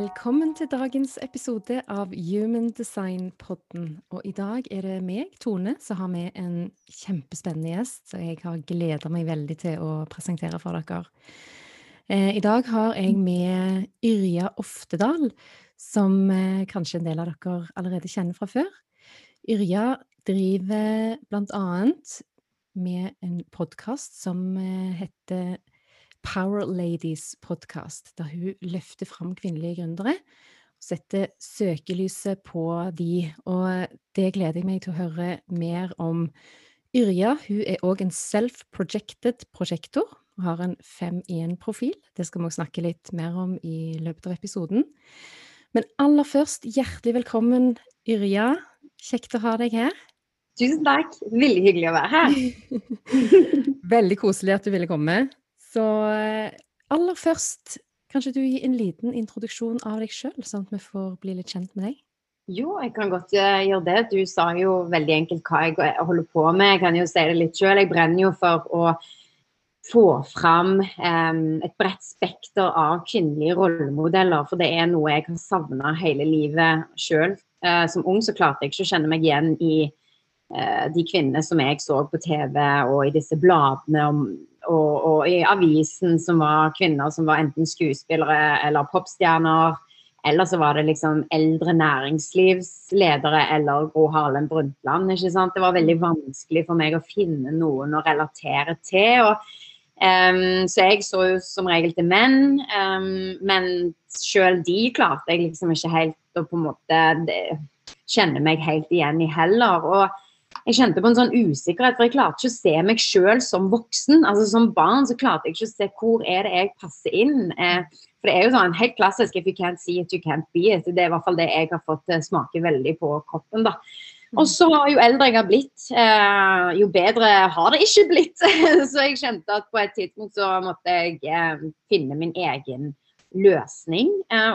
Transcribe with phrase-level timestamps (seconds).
[0.00, 3.98] Velkommen til dagens episode av Human Design-podden.
[4.14, 8.38] Og i dag er det meg, Tone, som har med en kjempespennende gjest som jeg
[8.40, 11.02] har gleda meg veldig til å presentere for dere.
[12.08, 15.34] Eh, I dag har jeg med Yrja Oftedal,
[15.76, 18.70] som eh, kanskje en del av dere allerede kjenner fra før.
[19.52, 22.22] Yrja driver blant annet
[22.72, 25.58] med en podkast som eh, heter
[26.22, 32.64] Power Ladies podkast, der hun løfter fram kvinnelige gründere og setter søkelyset på
[32.96, 33.30] de.
[33.44, 36.28] Og det gleder jeg meg til å høre mer om.
[36.96, 40.08] Yrja hun er òg en self-projected prosjektor
[40.40, 41.94] og har en 5-1-profil.
[42.16, 44.86] Det skal vi også snakke litt mer om i løpet av episoden.
[45.76, 47.74] Men aller først, hjertelig velkommen,
[48.08, 48.56] Yrja.
[49.00, 49.94] Kjekt å ha deg her.
[50.58, 51.14] Tusen takk.
[51.30, 52.40] Veldig hyggelig å være her.
[53.94, 55.22] Veldig koselig at du ville komme.
[55.70, 56.50] Så eh,
[56.90, 57.78] aller først,
[58.10, 61.52] kanskje du gir en liten introduksjon av deg sjøl, sånn at vi får bli litt
[61.52, 62.00] kjent med deg?
[62.50, 64.00] Jo, jeg kan godt eh, gjøre det.
[64.10, 66.74] Du sa jo veldig enkelt hva jeg holder på med.
[66.74, 67.78] Jeg kan jo si det litt sjøl.
[67.78, 68.94] Jeg brenner jo for å
[69.90, 74.44] få fram um, et bredt spekter av kvinnelige rollemodeller.
[74.50, 77.38] For det er noe jeg har savna hele livet sjøl.
[77.64, 81.42] Uh, som ung så klarte jeg ikke å kjenne meg igjen i uh, de kvinnene
[81.46, 82.58] som jeg så på TV
[82.90, 84.24] og i disse bladene om
[84.70, 89.78] og, og, i avisen som var kvinner som var enten skuespillere eller popstjerner.
[90.28, 95.12] Eller så var det liksom eldre næringslivsledere eller Gro Harlem Brundtland.
[95.12, 95.54] ikke sant?
[95.56, 99.30] Det var veldig vanskelig for meg å finne noen å relatere til.
[99.30, 99.40] og
[100.00, 103.66] Um, så jeg så jo som regel til menn, um, men
[104.16, 107.00] sjøl de klarte jeg liksom ikke helt å på en måte
[108.08, 109.84] kjenne meg helt igjen i heller.
[109.84, 110.22] Og
[110.66, 113.70] jeg kjente på en sånn usikkerhet, for jeg klarte ikke å se meg sjøl som
[113.72, 114.26] voksen.
[114.28, 117.50] altså Som barn så klarte jeg ikke å se hvor er det jeg passer inn.
[117.56, 117.82] Eh,
[118.20, 120.70] for det er jo sånn helt klassisk 'if you can't see it, you can't be
[120.74, 120.84] it'.
[120.84, 123.64] Det er i hvert fall det jeg har fått eh, smake veldig på kroppen.
[123.64, 123.76] da.
[124.36, 128.38] Og så jo eldre jeg har blitt, eh, jo bedre har det ikke blitt.
[128.92, 132.94] så jeg kjente at på et tidspunkt så måtte jeg finne min egen
[133.34, 134.10] løsning.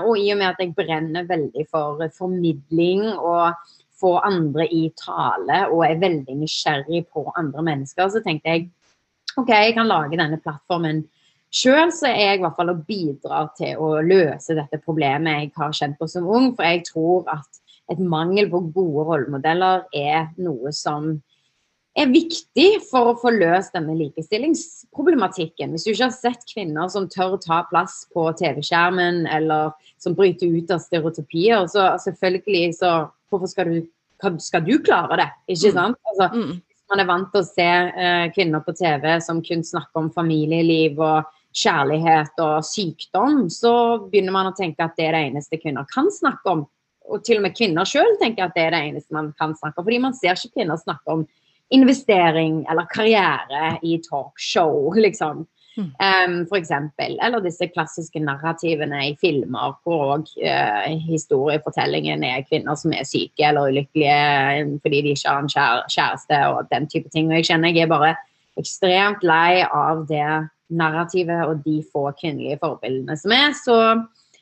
[0.05, 3.55] Og i og med at jeg brenner veldig for formidling og
[4.05, 8.69] få andre i tale og er veldig nysgjerrig på andre mennesker, så tenkte jeg
[9.35, 11.03] OK, jeg kan lage denne plattformen
[11.55, 15.53] sjøl, så er jeg i hvert fall og bidrar til å løse dette problemet jeg
[15.57, 16.51] har kjent på som ung.
[16.55, 17.61] For jeg tror at
[17.91, 21.17] et mangel på gode rollemodeller er noe som
[21.95, 25.71] er viktig for å få løst denne likestillingsproblematikken.
[25.71, 30.15] Hvis du ikke har sett kvinner som tør å ta plass på TV-skjermen, eller som
[30.17, 32.95] bryter ut av stereotypier, så selvfølgelig så
[33.35, 33.77] Hvorfor skal du,
[34.39, 35.29] skal du klare det?
[35.55, 35.77] Ikke mm.
[35.77, 35.99] sant?
[36.11, 36.61] Altså, mm.
[36.91, 40.99] Man er vant til å se uh, kvinner på TV som kun snakker om familieliv
[41.01, 43.73] og kjærlighet og sykdom, så
[44.09, 46.65] begynner man å tenke at det er det eneste kvinner kan snakke om.
[47.05, 49.79] Og til og med kvinner sjøl tenker at det er det eneste man kan snakke
[49.79, 49.85] om.
[49.87, 51.25] Fordi man ser ikke kvinner snakke om
[51.73, 55.45] investering eller karriere i talkshow, liksom.
[55.75, 57.17] Um, for eksempel.
[57.23, 63.43] Eller disse klassiske narrativene i filmer hvor òg uh, historiefortellingen er kvinner som er syke
[63.43, 65.51] eller ulykkelige eh, fordi de ikke har en
[65.91, 67.27] kjæreste og den type ting.
[67.27, 68.13] Og jeg kjenner jeg er bare
[68.59, 70.23] ekstremt lei av det
[70.75, 73.51] narrativet og de få kvinnelige forbildene som er.
[73.59, 73.75] Så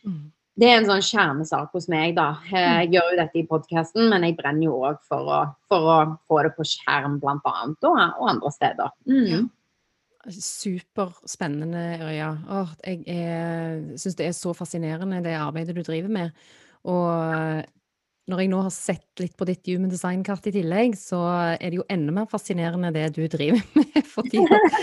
[0.06, 0.22] mm.
[0.62, 2.30] det er en sånn kjernesak hos meg, da.
[2.46, 2.78] Eh, mm.
[2.84, 5.34] Jeg gjør jo dette i podkasten, men jeg brenner jo òg for,
[5.72, 6.00] for, å
[6.30, 8.96] få det på skjerm, blant annet, og, og andre steder.
[9.10, 9.50] Mm.
[10.32, 12.30] Superspennende, Ørja.
[12.60, 16.46] Åh, jeg syns det er så fascinerende, det arbeidet du driver med.
[16.88, 17.64] Og
[18.32, 21.20] når jeg nå har sett litt på ditt human design-kart i tillegg, så
[21.58, 24.00] er det jo enda mer fascinerende det du driver med.
[24.14, 24.78] Fordi at,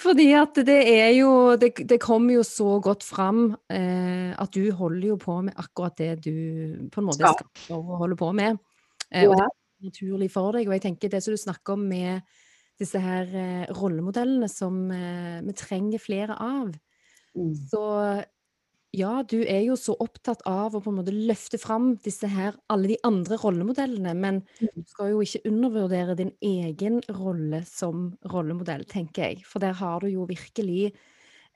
[0.00, 1.30] fordi at det er jo
[1.60, 5.98] det, det, kommer jo så godt fram eh, at du holder jo på med akkurat
[6.00, 8.58] det du på en måte skal holde på med.
[9.12, 10.66] Eh, og det er naturlig for deg.
[10.66, 12.24] Og jeg tenker det som du snakker om med
[12.80, 16.72] disse her eh, rollemodellene som eh, vi trenger flere av.
[17.34, 17.52] Mm.
[17.70, 17.84] Så
[18.94, 22.54] ja, du er jo så opptatt av å på en måte løfte fram disse her,
[22.70, 24.68] alle de andre rollemodellene, men mm.
[24.70, 29.42] du skal jo ikke undervurdere din egen rolle som rollemodell, tenker jeg.
[29.48, 30.92] For der har du jo virkelig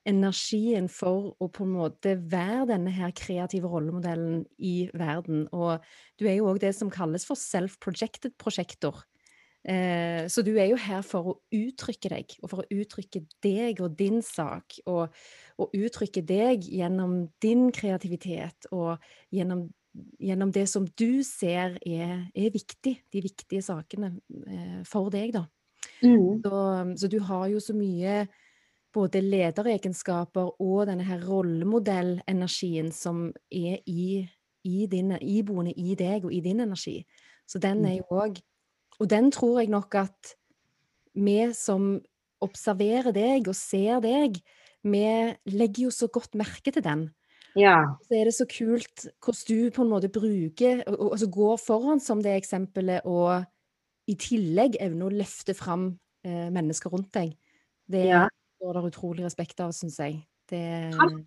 [0.08, 5.46] energien for å på en måte være denne her kreative rollemodellen i verden.
[5.52, 5.84] Og
[6.18, 9.04] du er jo òg det som kalles for self-projected prosjektor.
[9.64, 13.82] Eh, så du er jo her for å uttrykke deg, og for å uttrykke deg
[13.84, 14.78] og din sak.
[14.86, 15.14] Og,
[15.58, 18.96] og uttrykke deg gjennom din kreativitet og
[19.34, 19.66] gjennom,
[20.22, 22.94] gjennom det som du ser er, er viktig.
[23.10, 24.14] De viktige sakene
[24.46, 25.46] eh, for deg, da.
[26.02, 26.38] Mm.
[26.44, 26.58] Så,
[27.02, 28.26] så du har jo så mye
[28.94, 34.22] både lederegenskaper og denne her rollemodellenergien som er i,
[34.64, 37.02] i din, iboende i deg og i din energi.
[37.48, 38.38] Så den er jo òg
[39.00, 40.34] Og den tror jeg nok at
[41.18, 41.98] vi som
[42.44, 44.38] observerer deg og ser deg,
[44.86, 45.04] vi
[45.50, 47.08] legger jo så godt merke til den.
[47.58, 47.98] Ja.
[48.06, 52.00] Så er det så kult hvordan du på en måte bruker og, altså går foran
[52.02, 53.44] som det eksempelet, og
[54.08, 55.90] i tillegg evner å løfte fram
[56.24, 57.34] eh, mennesker rundt deg.
[57.90, 58.28] Det Ja.
[58.58, 60.22] står det utrolig respekt av, syns jeg.
[60.48, 60.62] Det,
[60.96, 61.18] Takk.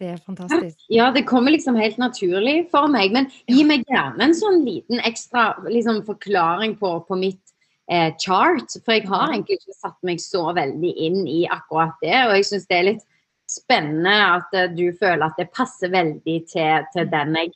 [0.00, 0.78] Det er fantastisk.
[0.88, 3.12] Ja, det kommer liksom helt naturlig for meg.
[3.12, 7.52] Men gi meg gjerne en sånn liten ekstra liksom, forklaring på, på mitt
[7.92, 8.72] eh, chart.
[8.80, 12.16] For jeg har egentlig ikke satt meg så veldig inn i akkurat det.
[12.30, 13.06] Og jeg syns det er litt
[13.50, 17.52] spennende at uh, du føler at det passer veldig til, til, den, jeg,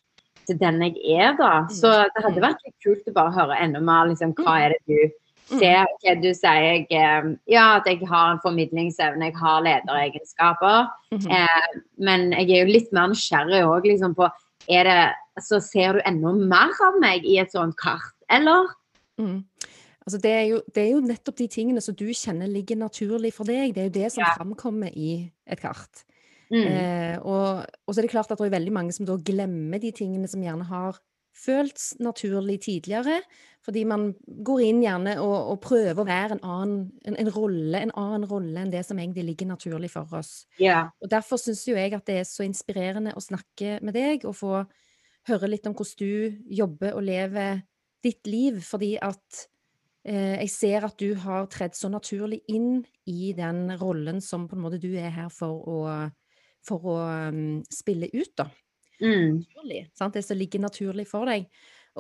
[0.49, 1.53] til den jeg er, da.
[1.73, 4.83] Så det hadde vært litt kult å bare høre enda mer liksom, hva er det
[4.91, 5.15] du
[5.49, 5.87] ser.
[6.03, 10.89] Hva du sier jeg, eh, Ja, at jeg har en formidlingsevne, jeg har lederegenskaper.
[11.13, 11.31] Mhm.
[11.31, 14.31] Eh, men jeg er jo litt mer nysgjerrig òg liksom, på
[14.69, 15.15] er det,
[15.45, 18.69] så Ser du enda mer av meg i et sånt kart, eller?
[19.21, 19.45] Mm.
[20.07, 23.33] Altså det, er jo, det er jo nettopp de tingene som du kjenner ligger naturlig
[23.33, 23.75] for deg.
[23.75, 24.35] Det er jo det som Ja.
[24.37, 26.05] framkommer i et kart.
[26.53, 26.67] Mm.
[26.67, 29.81] Eh, og, og så er det klart at det er veldig mange som da glemmer
[29.81, 31.01] de tingene som gjerne har
[31.35, 33.23] føltes naturlig tidligere.
[33.65, 34.11] Fordi man
[34.45, 38.27] går inn gjerne og, og prøver å være en annen en, en rolle, en annen
[38.29, 40.45] rolle enn det som egentlig ligger naturlig for oss.
[40.61, 40.91] Yeah.
[41.01, 44.37] Og derfor syns jo jeg at det er så inspirerende å snakke med deg og
[44.37, 44.59] få
[45.31, 47.63] høre litt om hvordan du jobber og lever
[48.05, 49.45] ditt liv, fordi at
[50.05, 54.59] eh, jeg ser at du har tredd så naturlig inn i den rollen som på
[54.59, 55.79] en måte du er her for å,
[56.65, 56.99] for å
[57.33, 58.51] um, spille ut, da.
[59.01, 59.41] Mm.
[59.41, 60.15] Naturlig, sant?
[60.15, 61.49] Det som ligger naturlig for deg.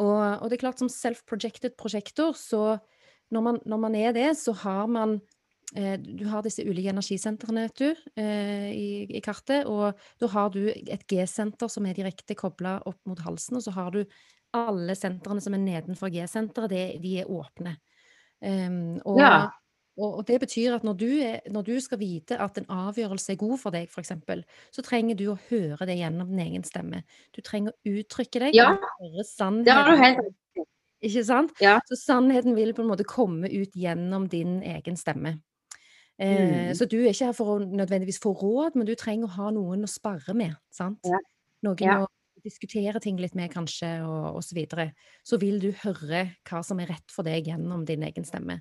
[0.00, 2.78] Og, og det er klart, som self-projected prosjektor, så
[3.34, 5.16] når man, når man er det, så har man
[5.76, 9.66] eh, Du har disse ulike energisentrene, du, eh, i, i kartet.
[9.70, 13.74] Og da har du et G-senter som er direkte kobla opp mot halsen, og så
[13.74, 14.02] har du
[14.54, 17.76] alle sentrene som er nedenfor G-senteret, de er åpne.
[18.44, 19.34] Um, og, Ja.
[19.96, 23.32] Og, og det betyr at når du, er, når du skal vite at en avgjørelse
[23.32, 24.12] er god for deg, f.eks.,
[24.74, 27.04] så trenger du å høre det gjennom din egen stemme.
[27.34, 28.56] Du trenger å uttrykke deg.
[28.58, 28.72] Ja.
[29.00, 29.64] høre sannheten.
[29.68, 30.40] Det har du helt sannheten.
[31.04, 31.50] Ikke sant?
[31.60, 31.78] Ja.
[31.84, 35.34] Så sannheten vil på en måte komme ut gjennom din egen stemme.
[36.16, 36.74] Eh, Mm.
[36.78, 39.48] Så du er ikke her for å nødvendigvis få råd, men du trenger å ha
[39.50, 40.54] noen å sparre med.
[40.70, 41.00] sant?
[41.04, 41.18] Ja.
[41.66, 41.96] Noen Ja.
[42.06, 42.08] å
[42.44, 44.92] diskutere ting litt med, kanskje, og, og så videre.
[45.26, 48.60] Så vil du høre hva som er rett for deg gjennom din egen stemme.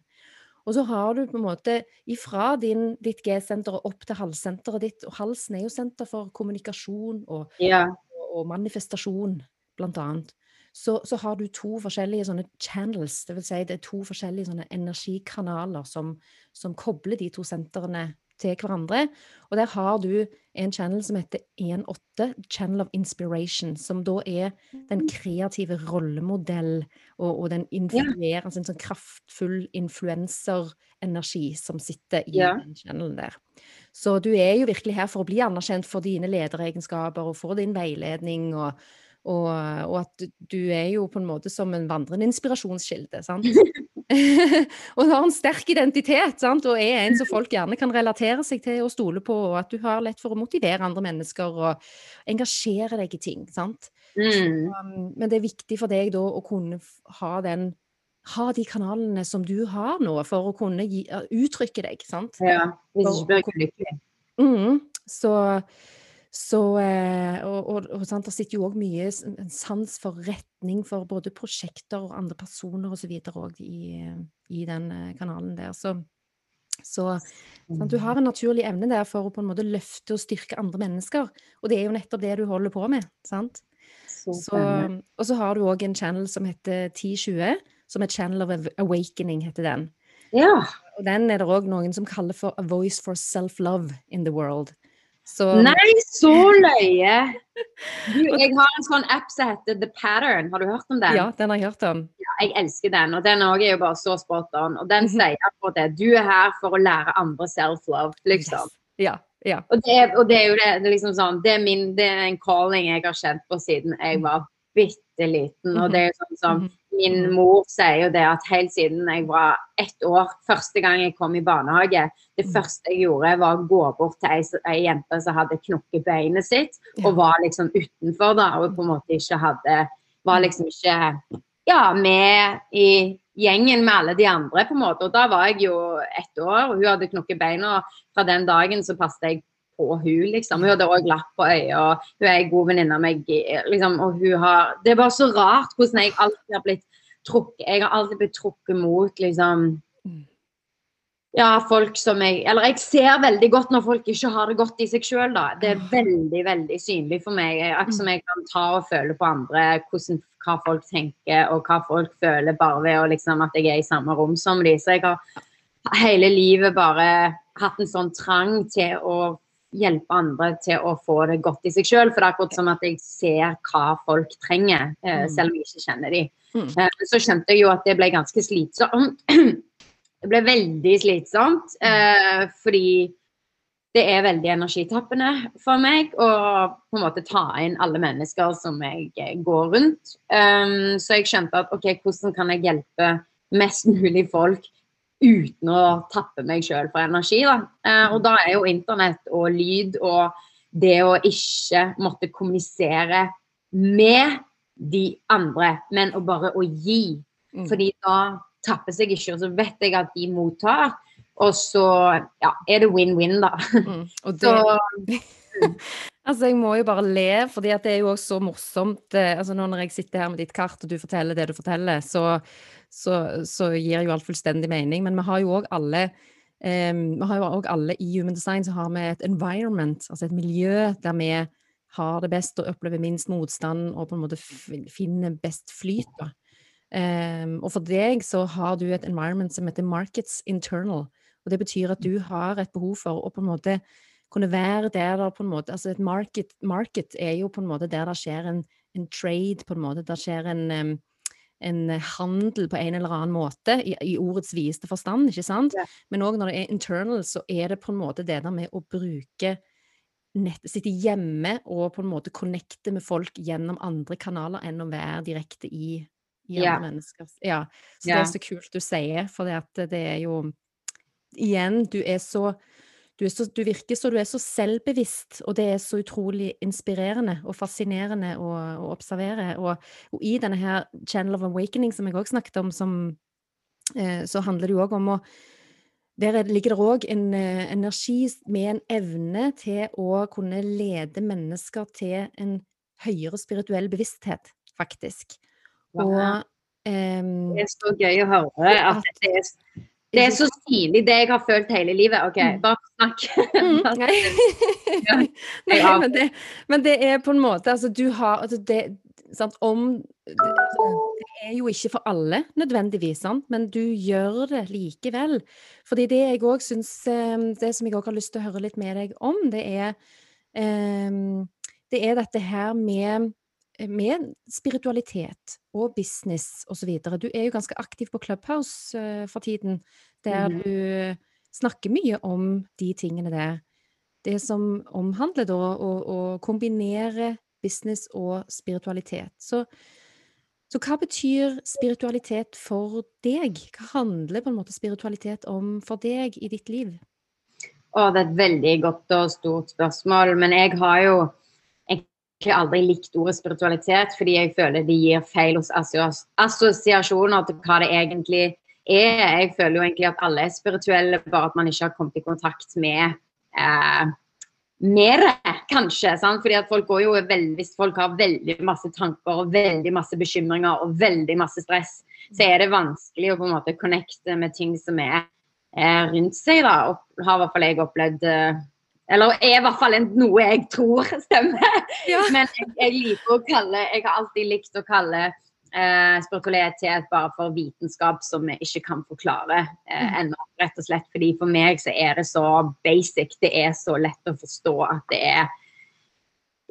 [0.66, 4.86] Og så har du på en måte ifra din, ditt G-senter og opp til halssenteret
[4.86, 7.86] ditt, og halsen er jo senter for kommunikasjon og Ja.
[7.90, 9.42] og, og manifestasjon,
[9.76, 10.32] blant annet,
[10.74, 14.50] så, så har du to forskjellige sånne channels, det vil si det er to forskjellige
[14.50, 16.16] sånne energikanaler som,
[16.54, 18.14] som kobler de to sentrene
[18.44, 19.08] til hverandre.
[19.50, 20.26] Og der har du
[20.60, 24.52] en channel som heter 1.8, Channel of Inspiration, som da er
[24.92, 26.84] den kreative rollemodell
[27.18, 32.54] og, og den influerer, altså en sånn kraftfull influenserenergi som sitter i Ja.
[32.62, 33.36] den channelen der.
[33.94, 37.56] Så du er jo virkelig her for å bli anerkjent for dine lederegenskaper og for
[37.56, 38.74] din veiledning, og,
[39.24, 39.48] og,
[39.88, 43.48] og at du, er jo på en måte som en vandrende inspirasjonskilde, sant?
[44.98, 46.66] og du har en sterk identitet, sant?
[46.68, 49.72] og er en som folk gjerne kan relatere seg til og stole på, og at
[49.72, 51.94] du har lett for å motivere andre mennesker og
[52.30, 53.48] engasjere deg i ting.
[53.54, 53.90] sant?
[54.18, 54.68] Mm.
[54.70, 56.82] Um, men det er viktig for deg da å kunne
[57.22, 57.72] ha den
[58.34, 62.06] ha de kanalene som du har nå, for å kunne gi, uttrykke deg.
[62.08, 62.40] sant?
[62.40, 62.70] ja.
[62.96, 63.98] Hvis ikke blir lykkelig.
[64.40, 64.78] Mm,
[65.10, 65.34] så
[66.34, 69.10] så eh, Og, og, og sant, det sitter jo òg mye
[69.54, 73.14] sans for retning for både prosjekter og andre personer osv.
[73.38, 74.02] òg i,
[74.50, 75.76] i den eh, kanalen der.
[75.78, 75.94] Så,
[76.82, 80.24] så sant, du har en naturlig evne der for å på en måte løfte og
[80.24, 81.30] styrke andre mennesker.
[81.62, 83.06] Og det er jo nettopp det du holder på med.
[83.30, 83.62] sant?
[84.10, 87.60] Så Så, og så har du òg en channel som heter 1020,
[87.92, 89.90] som er Channel of Awakening, heter den.
[90.34, 90.64] Ja.
[90.98, 94.34] Og den er det òg noen som kaller for A Voice for Self-Love in the
[94.34, 94.74] World.
[95.26, 97.18] Så Nei, så løye!
[98.10, 100.48] Du, jeg har en sånn app som heter The Pattern.
[100.52, 101.14] Har du hørt om den?
[101.16, 102.00] ja, den har jeg hørt om.
[102.42, 104.76] Jeg elsker den, og den òg er jo bare så spot on.
[104.82, 105.12] Og den Mhm.
[105.14, 105.86] sier akkurat det.
[106.00, 108.66] Du er her for å lære andre self-love, liksom.
[108.66, 108.78] Yes.
[108.98, 109.14] Ja,
[109.46, 109.60] ja.
[109.70, 112.10] Og det, og det er jo det, det er liksom sånn, det er, min, det
[112.10, 115.78] er en calling jeg har kjent på siden jeg var bitte liten.
[115.78, 116.72] Og det er sånn som Mhm.
[116.94, 121.16] min mor sier jo det at helt siden jeg var ett år, første gang jeg
[121.18, 122.54] kom i barnehage, det Mhm.
[122.54, 126.46] første jeg gjorde var å gå bort til ei, ei jente som hadde knukket beinet
[126.46, 129.88] sitt, og var liksom utenfor da, og på en måte ikke hadde,
[130.26, 131.20] var liksom ikke
[131.68, 135.04] ja, med i gjengen med alle de andre, på en måte.
[135.04, 137.82] Og da var jeg jo ett år, og hun hadde knukket beina.
[138.14, 139.44] Fra den dagen så passet jeg
[139.78, 140.64] på hun, liksom.
[140.64, 141.86] Hun hadde òg lapp på øya,
[142.20, 143.24] hun er ei god venninne av meg,
[143.72, 144.00] liksom.
[144.04, 146.86] Og hun har Det er bare så rart hvordan jeg alltid har blitt
[147.28, 149.68] trukket Jeg har alltid blitt trukket mot, liksom
[151.34, 154.84] ja, folk som jeg Eller jeg ser veldig godt når folk ikke har det godt
[154.84, 155.54] i seg sjøl, da.
[155.62, 157.64] Det er veldig, veldig synlig for meg.
[157.72, 161.80] Akkurat som jeg kan ta og føle på andre hvordan, hva folk tenker og hva
[161.88, 164.78] folk føler bare ved å, liksom, at jeg er i samme rom som dem.
[164.78, 167.08] Så jeg har hele livet bare
[167.60, 169.18] hatt en sånn trang til å
[169.78, 172.12] hjelpe andre til å få det godt i seg sjøl.
[172.14, 175.34] For det er akkurat som at jeg ser hva folk trenger, eh, mm.
[175.36, 176.32] selv om jeg ikke kjenner dem.
[176.54, 176.70] Mm.
[176.70, 179.24] Eh, så skjønte jeg jo at det ble ganske slitsomt.
[180.24, 183.12] Det ble veldig slitsomt, eh, fordi
[183.94, 185.30] det er veldig energitappende
[185.62, 186.30] for meg å
[186.72, 190.16] på en måte ta inn alle mennesker som jeg eh, går rundt.
[190.34, 193.10] Um, så jeg skjønte at OK, hvordan kan jeg hjelpe
[193.54, 194.66] mest mulig folk
[195.24, 197.44] uten å tappe meg sjøl for energi?
[197.48, 197.60] Da?
[197.88, 200.34] Uh, og da er jo internett og lyd og
[200.74, 203.28] det å ikke måtte kommunisere
[203.74, 204.40] med
[204.74, 207.20] de andre, men å bare å gi.
[207.54, 207.68] Mm.
[207.70, 208.18] Fordi da
[208.66, 210.96] tapper seg ikke, og så vet jeg at de mottar.
[211.42, 211.86] Og så
[212.44, 213.54] ja, er det win-win, da.
[213.74, 215.22] Mm, og det, så,
[216.26, 219.54] altså, jeg må jo bare le, for det er jo også så morsomt eh, altså
[219.54, 222.40] Når jeg sitter her med ditt kart, og du forteller det du forteller, så,
[222.92, 225.04] så, så gir jo alt fullstendig mening.
[225.04, 226.08] Men vi har jo òg alle
[226.64, 231.32] um, alle i Human Design så har vi et environment, altså et miljø der vi
[231.94, 234.40] har det best og opplever minst motstand og på en måte
[234.90, 236.24] finner best flyt.
[236.94, 241.08] Um, og for deg så har du et environment som heter markets internal.
[241.44, 243.80] Og det betyr at du har et behov for å på en måte
[244.34, 247.70] kunne være der der på en måte Altså et market, market er jo på en
[247.70, 248.64] måte der det skjer en,
[248.98, 250.06] en trade, på en måte.
[250.06, 250.98] Der skjer en,
[251.62, 255.78] en handel på en eller annen måte, i, i ordets videste forstand, ikke sant?
[255.78, 255.86] Ja.
[256.12, 258.74] Men òg når det er internal, så er det på en måte det der med
[258.74, 259.58] å bruke
[260.34, 264.90] nett, sitte hjemme og på en måte connecte med folk gjennom andre kanaler enn å
[264.90, 266.00] være direkte i
[266.48, 266.80] i andre ja.
[266.80, 267.28] mennesker.
[267.42, 267.60] Ja.
[268.00, 268.16] Så ja.
[268.16, 270.44] det er så kult du sier, for det er jo
[271.34, 272.52] Igjen, du er så
[273.20, 276.54] du, er så, du, virker så du er så selvbevisst, og det er så utrolig
[276.66, 278.52] inspirerende og fascinerende å,
[278.82, 279.54] å observere.
[279.62, 279.76] Og,
[280.12, 282.96] og, i denne her Channel of Awakening som jeg òg snakket om, som,
[283.96, 285.20] eh, så handler det jo òg om å
[286.22, 291.88] Der ligger det òg en eh, energi med en evne til å kunne lede mennesker
[291.90, 292.60] til en
[293.02, 295.40] høyere spirituell bevissthet, faktisk.
[295.98, 296.44] Og ja.
[296.84, 299.50] Det er så gøy å høre at det er,
[300.14, 302.22] det er så stilig, det jeg har følt hele livet.
[302.28, 302.60] OK, mm.
[302.62, 303.24] bare snakk.
[303.56, 305.28] Mm, nei.
[305.72, 306.28] nei men, det,
[306.70, 308.82] men, det, er på en måte Altså, du har altså det,
[309.34, 310.90] sant, om det, altså,
[311.44, 313.48] er jo ikke for alle nødvendigvis, sant?
[313.50, 315.40] men du gjør det likevel.
[315.90, 318.68] Fordi det jeg òg syns ehm, Det som jeg òg har lyst til å høre
[318.68, 319.96] litt med deg om, det er
[320.54, 321.48] um,
[321.92, 323.43] Det er dette her med Eh,
[323.90, 326.92] med spiritualitet og business osv.
[327.18, 329.82] Du er jo ganske aktiv på Clubhouse uh, for tiden,
[330.24, 330.60] der mm.
[330.62, 330.74] du
[331.54, 333.62] snakker mye om de tingene der.
[334.24, 339.32] Det som omhandler da å, å kombinere business og spiritualitet.
[339.40, 339.64] Så,
[340.72, 343.60] så, hva betyr spiritualitet for deg?
[343.76, 346.96] Hva handler på en måte spiritualitet om for deg i ditt liv?
[347.94, 351.18] Å, det er et veldig godt og stort spørsmål, men jeg har jo
[352.44, 357.92] egentlig aldri likt ordet spiritualitet, fordi jeg føler det gir feil assosiasjoner til hva det
[357.92, 359.22] egentlig er.
[359.40, 362.26] Jeg føler jo egentlig at alle er spirituelle, bare at man ikke har kommet i
[362.26, 363.16] kontakt med
[363.56, 364.12] eh,
[364.84, 365.24] med
[365.72, 366.18] kanskje.
[366.20, 366.42] Sant?
[366.44, 370.18] Fordi at folk går jo veldig, Hvis folk har veldig masse tanker og veldig masse
[370.18, 374.54] bekymringer og veldig masse stress, så er det vanskelig å på en måte connecte med
[374.58, 375.24] ting som er,
[375.78, 376.64] er rundt seg.
[376.64, 378.62] da, og har i hvert fall jeg opplevd eh,
[379.12, 381.80] eller er i hvert fall noe jeg tror stemmer.
[382.10, 382.22] Ja.
[382.32, 387.32] Men jeg, jeg, liker å kalle Jeg har alltid likt å kalle eh, spiritualitet bare
[387.38, 390.14] for vitenskap som vi ikke kan forklare eh, mm.
[390.22, 390.48] ennå.
[390.62, 392.46] Rett og slett fordi for meg så er det så
[392.86, 393.36] basic.
[393.44, 395.52] Det er så lett å forstå at det er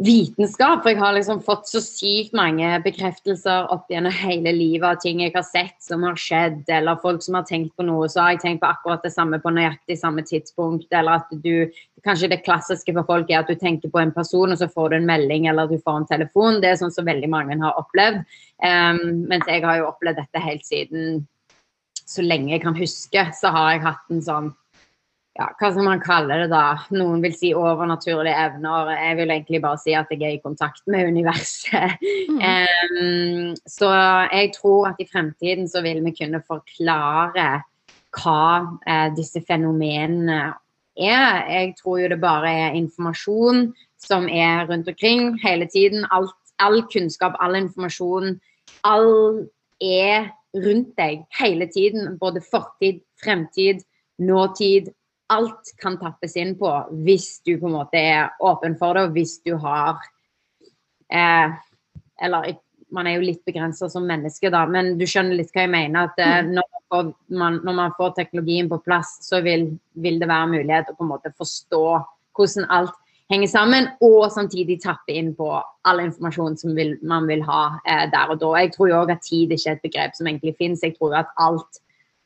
[0.05, 0.83] vitenskap.
[0.83, 5.23] For jeg har liksom fått så sykt mange bekreftelser opp gjennom hele livet av ting
[5.23, 8.35] jeg har sett som har skjedd, eller folk som har tenkt på noe, så har
[8.35, 10.89] jeg tenkt på akkurat det samme på nøyaktig samme tidspunkt.
[10.93, 11.71] Eller at du
[12.03, 14.89] Kanskje det klassiske for folk er at du tenker på en person, og så får
[14.91, 16.57] du en melding eller du får en telefon.
[16.59, 18.25] Det er sånn som veldig mange har opplevd.
[18.59, 21.21] Um, mens jeg har jo opplevd dette helt siden
[22.03, 24.51] så lenge jeg kan huske, så har jeg hatt en sånn
[25.33, 26.65] ja, hva skal man kalle det da?
[26.93, 28.91] Noen vil si overnaturlige evner.
[28.99, 31.97] Jeg vil egentlig bare si at jeg er i kontakt med universet.
[32.29, 32.41] Mm.
[32.43, 33.89] Um, så
[34.29, 37.63] jeg tror at i fremtiden så vil vi kunne forklare
[38.13, 40.53] hva uh, disse fenomenene
[41.01, 41.41] er.
[41.49, 43.71] Jeg tror jo det bare er informasjon
[44.03, 46.05] som er rundt omkring hele tiden.
[46.13, 48.37] Alt, all kunnskap, all informasjon,
[48.85, 49.47] all
[49.81, 52.19] er rundt deg hele tiden.
[52.21, 53.81] Både fortid, fremtid,
[54.21, 54.93] nåtid
[55.33, 56.71] alt kan tappes inn på
[57.07, 60.03] hvis du på en måte er åpen for det, og hvis du har
[61.13, 61.55] eh,
[62.23, 62.53] Eller
[62.93, 66.11] man er jo litt begrensa som menneske, da, men du skjønner litt hva jeg mener.
[66.11, 66.51] At eh, mm.
[66.59, 69.71] når, man får, man, når, man får, teknologien på plass, så vil,
[70.05, 71.87] vil, det være mulighet å på en måte forstå
[72.37, 72.99] hvordan alt
[73.33, 75.49] henger sammen, og samtidig tappe inn på
[75.89, 78.53] all informasjon som vil, man vil ha eh, der og da.
[78.61, 80.85] Jeg tror jo òg at tid ikke er et begrep som egentlig finnes.
[80.85, 81.81] Jeg tror jo at alt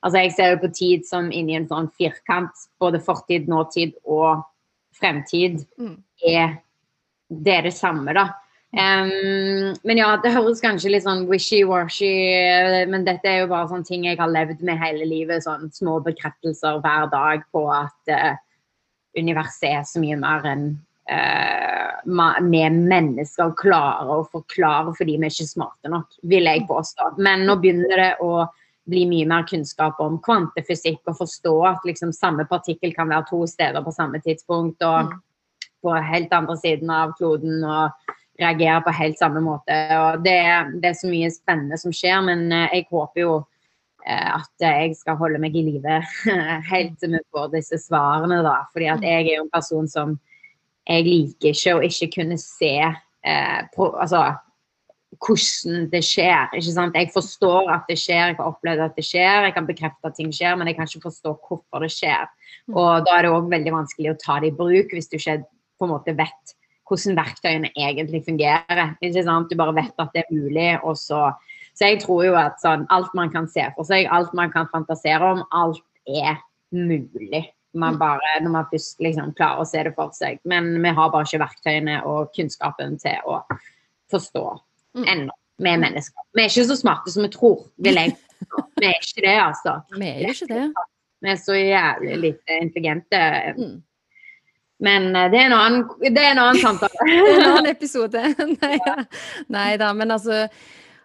[0.06, 2.66] Altså jeg ser jo på tid som inni en sånn firkant.
[2.78, 4.44] Både fortid, nåtid og
[4.96, 5.96] fremtid mm.
[6.30, 6.60] er
[7.26, 8.28] det er det samme, da.
[8.76, 12.10] Um, men ja, det høres kanskje litt sånn wishy-washy
[12.90, 15.44] men dette er jo bare sånne ting jeg har levd med hele livet.
[15.46, 18.34] Sånn små bekreftelser hver dag på at uh,
[19.18, 20.68] universet er så mye mer enn
[21.10, 27.16] uh, vi mennesker klarer å forklare fordi vi er ikke smarte nok, vil jeg påstå.
[27.18, 28.44] Men nå begynner det å
[28.86, 33.42] bli mye mer kunnskap om kvantefysikk og forstå at liksom samme partikkel kan være to
[33.50, 35.18] steder på samme tidspunkt og mm.
[35.82, 39.76] på helt andre siden av kloden og reagere på helt samme måte.
[39.96, 40.38] Og det,
[40.82, 43.34] det er så mye spennende som skjer, men eh, jeg håper jo
[44.06, 46.00] eh, at jeg skal holde meg i live
[46.72, 48.60] helt til vi får disse svarene, da.
[48.72, 49.08] Fordi at mm.
[49.08, 50.16] jeg er jo en person som
[50.86, 54.28] jeg liker ikke å ikke kunne se eh, på, altså,
[55.22, 56.52] hvordan det skjer.
[56.56, 56.96] ikke sant?
[56.98, 60.16] Jeg forstår at det skjer, jeg har opplevd at det skjer, jeg kan bekrefte at
[60.18, 62.28] ting skjer, men jeg kan ikke forstå hvorfor det skjer.
[62.66, 62.76] Mm.
[62.76, 65.42] Og Da er det òg veldig vanskelig å ta det i bruk hvis du ikke
[65.76, 66.56] på en måte vet
[66.86, 68.96] hvordan verktøyene egentlig fungerer.
[69.02, 69.50] ikke sant?
[69.50, 71.32] Du bare vet at det er mulig, og så
[71.76, 74.64] Så jeg tror jo at sånn, alt man kan se for seg, alt man kan
[74.72, 76.38] fantasere om, alt er
[76.72, 77.52] mulig.
[77.74, 77.98] Man mm.
[78.00, 80.40] bare, når man først liksom klarer å se det for seg.
[80.48, 83.42] Men vi har bare ikke verktøyene og kunnskapen til å
[84.08, 84.46] forstå.
[85.04, 85.34] Ennå.
[85.58, 86.24] Vi er mennesker.
[86.36, 88.16] Vi er ikke så smarte som vi tror, vil jeg
[88.80, 89.80] Vi er ikke det, altså.
[89.96, 90.64] Vi er ikke det.
[91.24, 93.20] Vi er så jævlig lite intelligente.
[93.56, 93.76] Mm.
[94.84, 97.06] Men eh, det er en annen, det er en annen samtale.
[97.36, 98.24] en annen episode.
[98.60, 98.76] Nei,
[99.48, 100.44] Nei da, men altså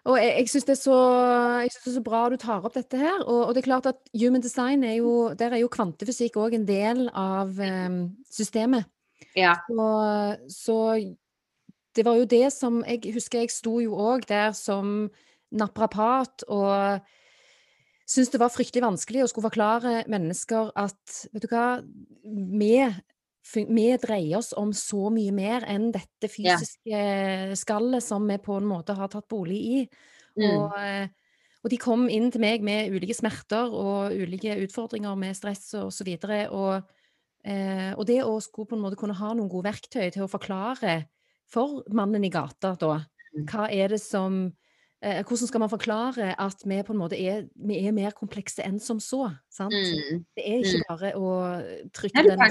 [0.02, 3.20] og jeg, jeg syns det, det, er så bra du tar opp dette her.
[3.22, 6.56] Og, og, det er klart at human design er jo Der er jo kvantefysikk òg
[6.58, 8.88] en del av um, systemet.
[9.38, 9.54] Ja.
[9.70, 10.98] Og, så
[11.96, 15.10] det var jo det som Jeg husker jeg sto jo òg der som
[15.52, 17.02] naprapat og
[18.08, 21.66] syntes det var fryktelig vanskelig å skulle forklare mennesker at vet du hva,
[22.24, 22.74] vi,
[23.68, 27.56] vi dreier oss om så mye mer enn dette fysiske ja.
[27.58, 29.84] skallet som vi på en måte har tatt bolig i.
[30.40, 30.48] Mm.
[30.48, 30.76] Og,
[31.62, 35.92] og, de kom inn til meg med ulike smerter og ulike utfordringer med stress og
[35.94, 36.46] så videre.
[36.52, 36.92] Og,
[37.44, 40.32] eh, og det å skulle på en måte kunne ha noen gode verktøy til å
[40.32, 41.02] forklare
[41.52, 42.98] for mannen i gata, da?
[43.32, 43.46] Mm.
[43.48, 44.42] Hva er det som
[45.00, 48.78] eh, Hvordan skal man forklare at vi på en måte er, er mer komplekse enn
[48.82, 49.26] som så?
[49.52, 49.72] sant?
[49.74, 50.24] Mm.
[50.36, 50.88] Det er ikke mm.
[50.88, 51.30] bare å
[51.96, 52.44] trykke den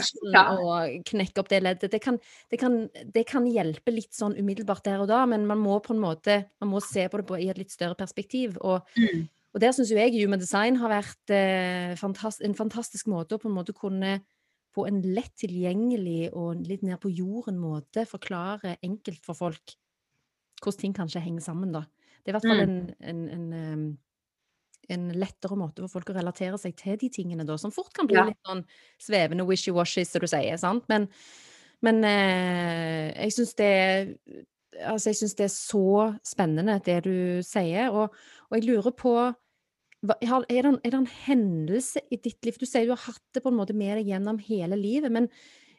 [0.58, 1.92] og knekke opp det leddet.
[1.94, 2.18] Det kan,
[2.50, 2.80] det, kan,
[3.14, 6.44] det kan, hjelpe litt sånn umiddelbart der og da, men man må på en måte
[6.64, 8.58] man må se på det på, i et litt større perspektiv.
[8.62, 9.30] og mm.
[9.52, 13.42] Og der syns jo jeg Human Design har vært eh, fantast en fantastisk måte å
[13.42, 14.22] på en måte kunne
[14.75, 19.75] på en lett tilgjengelig og litt ned på jorden-måte forklare enkelt for folk
[20.62, 21.84] hvordan ting kanskje henger sammen, da.
[22.21, 22.71] Det er i hvert fall mm.
[23.01, 23.86] en, en, en,
[24.93, 28.10] en, lettere måte for folk å relatere seg til de tingene, da, som fort kan
[28.10, 28.27] bli ja.
[28.29, 28.62] litt sånn
[29.01, 30.86] svevende wishy-washy, som du sier, sant.
[30.91, 31.10] Men,
[31.81, 33.75] men eh, jeg syns det
[34.71, 35.88] Altså, jeg syns det er så
[36.23, 38.13] spennende, det du sier, og,
[38.47, 39.12] og jeg lurer på
[40.02, 43.26] er det, en, er det, en, hendelse i ditt liv Du sier du har hatt
[43.36, 45.30] det på en måte med deg gjennom hele livet, men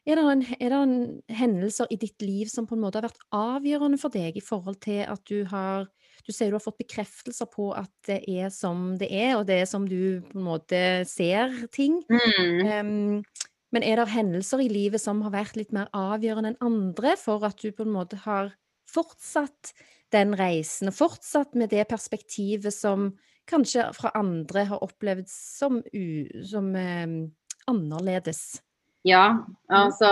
[0.03, 0.95] er det, en, er det en
[1.31, 4.81] hendelser i ditt liv som på en måte har vært avgjørende for deg i forhold
[4.83, 5.87] til at du har
[6.27, 9.57] Du sier du har fått bekreftelser på at det er som det er, og det
[9.63, 10.81] er som du på en måte
[11.11, 11.97] ser ting.
[12.07, 12.61] Mm.
[12.71, 17.17] Um, men er det hendelser i livet som har vært litt mer avgjørende enn andre
[17.19, 18.53] for at du på en måte har
[18.93, 19.73] fortsatt
[20.13, 23.15] den reisen, og fortsatt med det perspektivet som
[23.53, 26.07] kanskje fra andre har opplevd som, u,
[26.49, 27.07] som eh,
[27.71, 28.63] annerledes?
[29.07, 30.11] Ja, altså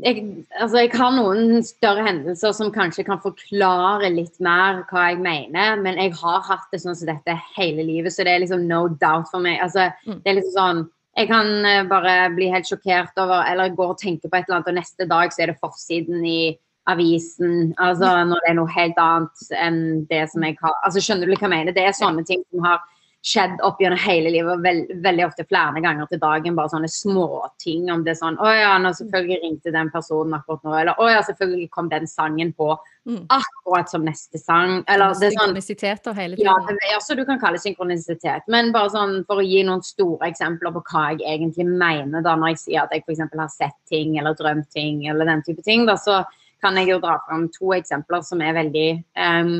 [0.00, 0.22] jeg,
[0.56, 5.76] altså jeg, har noen større hendelser som kanskje kan forklare litt mer hva jeg mener,
[5.84, 8.86] men jeg har hatt det sånn som dette hele livet, så det er liksom no
[8.88, 9.60] doubt for meg.
[9.64, 10.22] Altså, mm.
[10.24, 13.98] Det er liksom sånn jeg kan eh, bare bli helt sjokkert over Eller gå og
[14.00, 16.38] tenke på et eller annet, og neste dag så er det forsiden i
[16.90, 17.74] avisen.
[17.78, 21.34] Altså når det er noe helt annet enn det som jeg har Altså skjønner du
[21.36, 21.76] hva jeg mener?
[21.76, 22.82] Det er sånne ting som har
[23.22, 26.56] skjedd opp gjennom hele livet, veld, veldig ofte flere ganger til dagen.
[26.58, 27.84] Bare sånne småting.
[27.94, 30.74] Om det er sånn Å ja, nå selvfølgelig ringte den personen akkurat nå.
[30.80, 33.26] Eller å ja, selvfølgelig kom den sangen på Mm.
[33.34, 34.84] akkurat som neste sang.
[34.86, 36.76] Eller det er sånn Synkronisiteter hele ja, tiden.
[36.78, 38.44] det er også du kan kalle det synkronisitet.
[38.46, 42.36] Men bare sånn for å gi noen store eksempler på hva jeg egentlig mener da
[42.38, 43.24] når jeg sier at jeg f.eks.
[43.34, 46.20] har sett ting eller drømt ting eller den type ting, da, så
[46.62, 49.56] kan jeg jo dra fram to eksempler som er veldig um,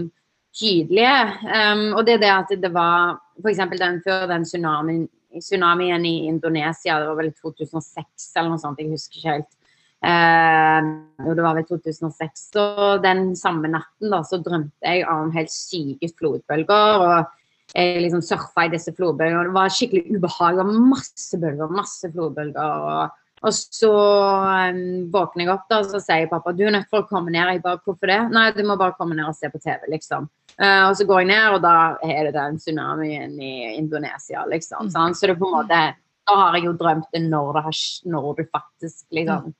[0.54, 1.16] tydelige.
[1.46, 3.64] Um, og det er det at det var f.eks.
[3.80, 5.08] den før den tsunamien,
[5.40, 9.52] tsunamien i Indonesia, det var vel 2006 eller noe sånt, jeg husker ikke helt.
[10.02, 12.48] Jo, det var vel 2006.
[12.58, 17.06] Og den samme natten da, så drømte jeg om helt syke flodbølger.
[17.06, 17.30] og
[17.72, 19.48] jeg liksom surfa i disse flodbølgene.
[19.48, 20.58] Det var skikkelig ubehag.
[20.60, 22.60] og masse bølger, masse flodbølger.
[22.60, 23.90] Og, og så
[24.70, 27.32] um, våkner jeg opp da, og så sier pappa du er nødt til å komme
[27.34, 27.42] ned.
[27.56, 28.20] Jeg bare, hvorfor det?
[28.34, 30.28] Nei, du må bare komme ned og se på TV, liksom.
[30.54, 31.74] Uh, og så går jeg ned, og da
[32.06, 34.92] er det den tsunamien i Indonesia, liksom.
[34.92, 35.18] Mm.
[35.18, 35.82] Så det er på en måte
[36.30, 37.78] Da har jeg jo drømt det når det, har,
[38.14, 39.50] når det faktisk liksom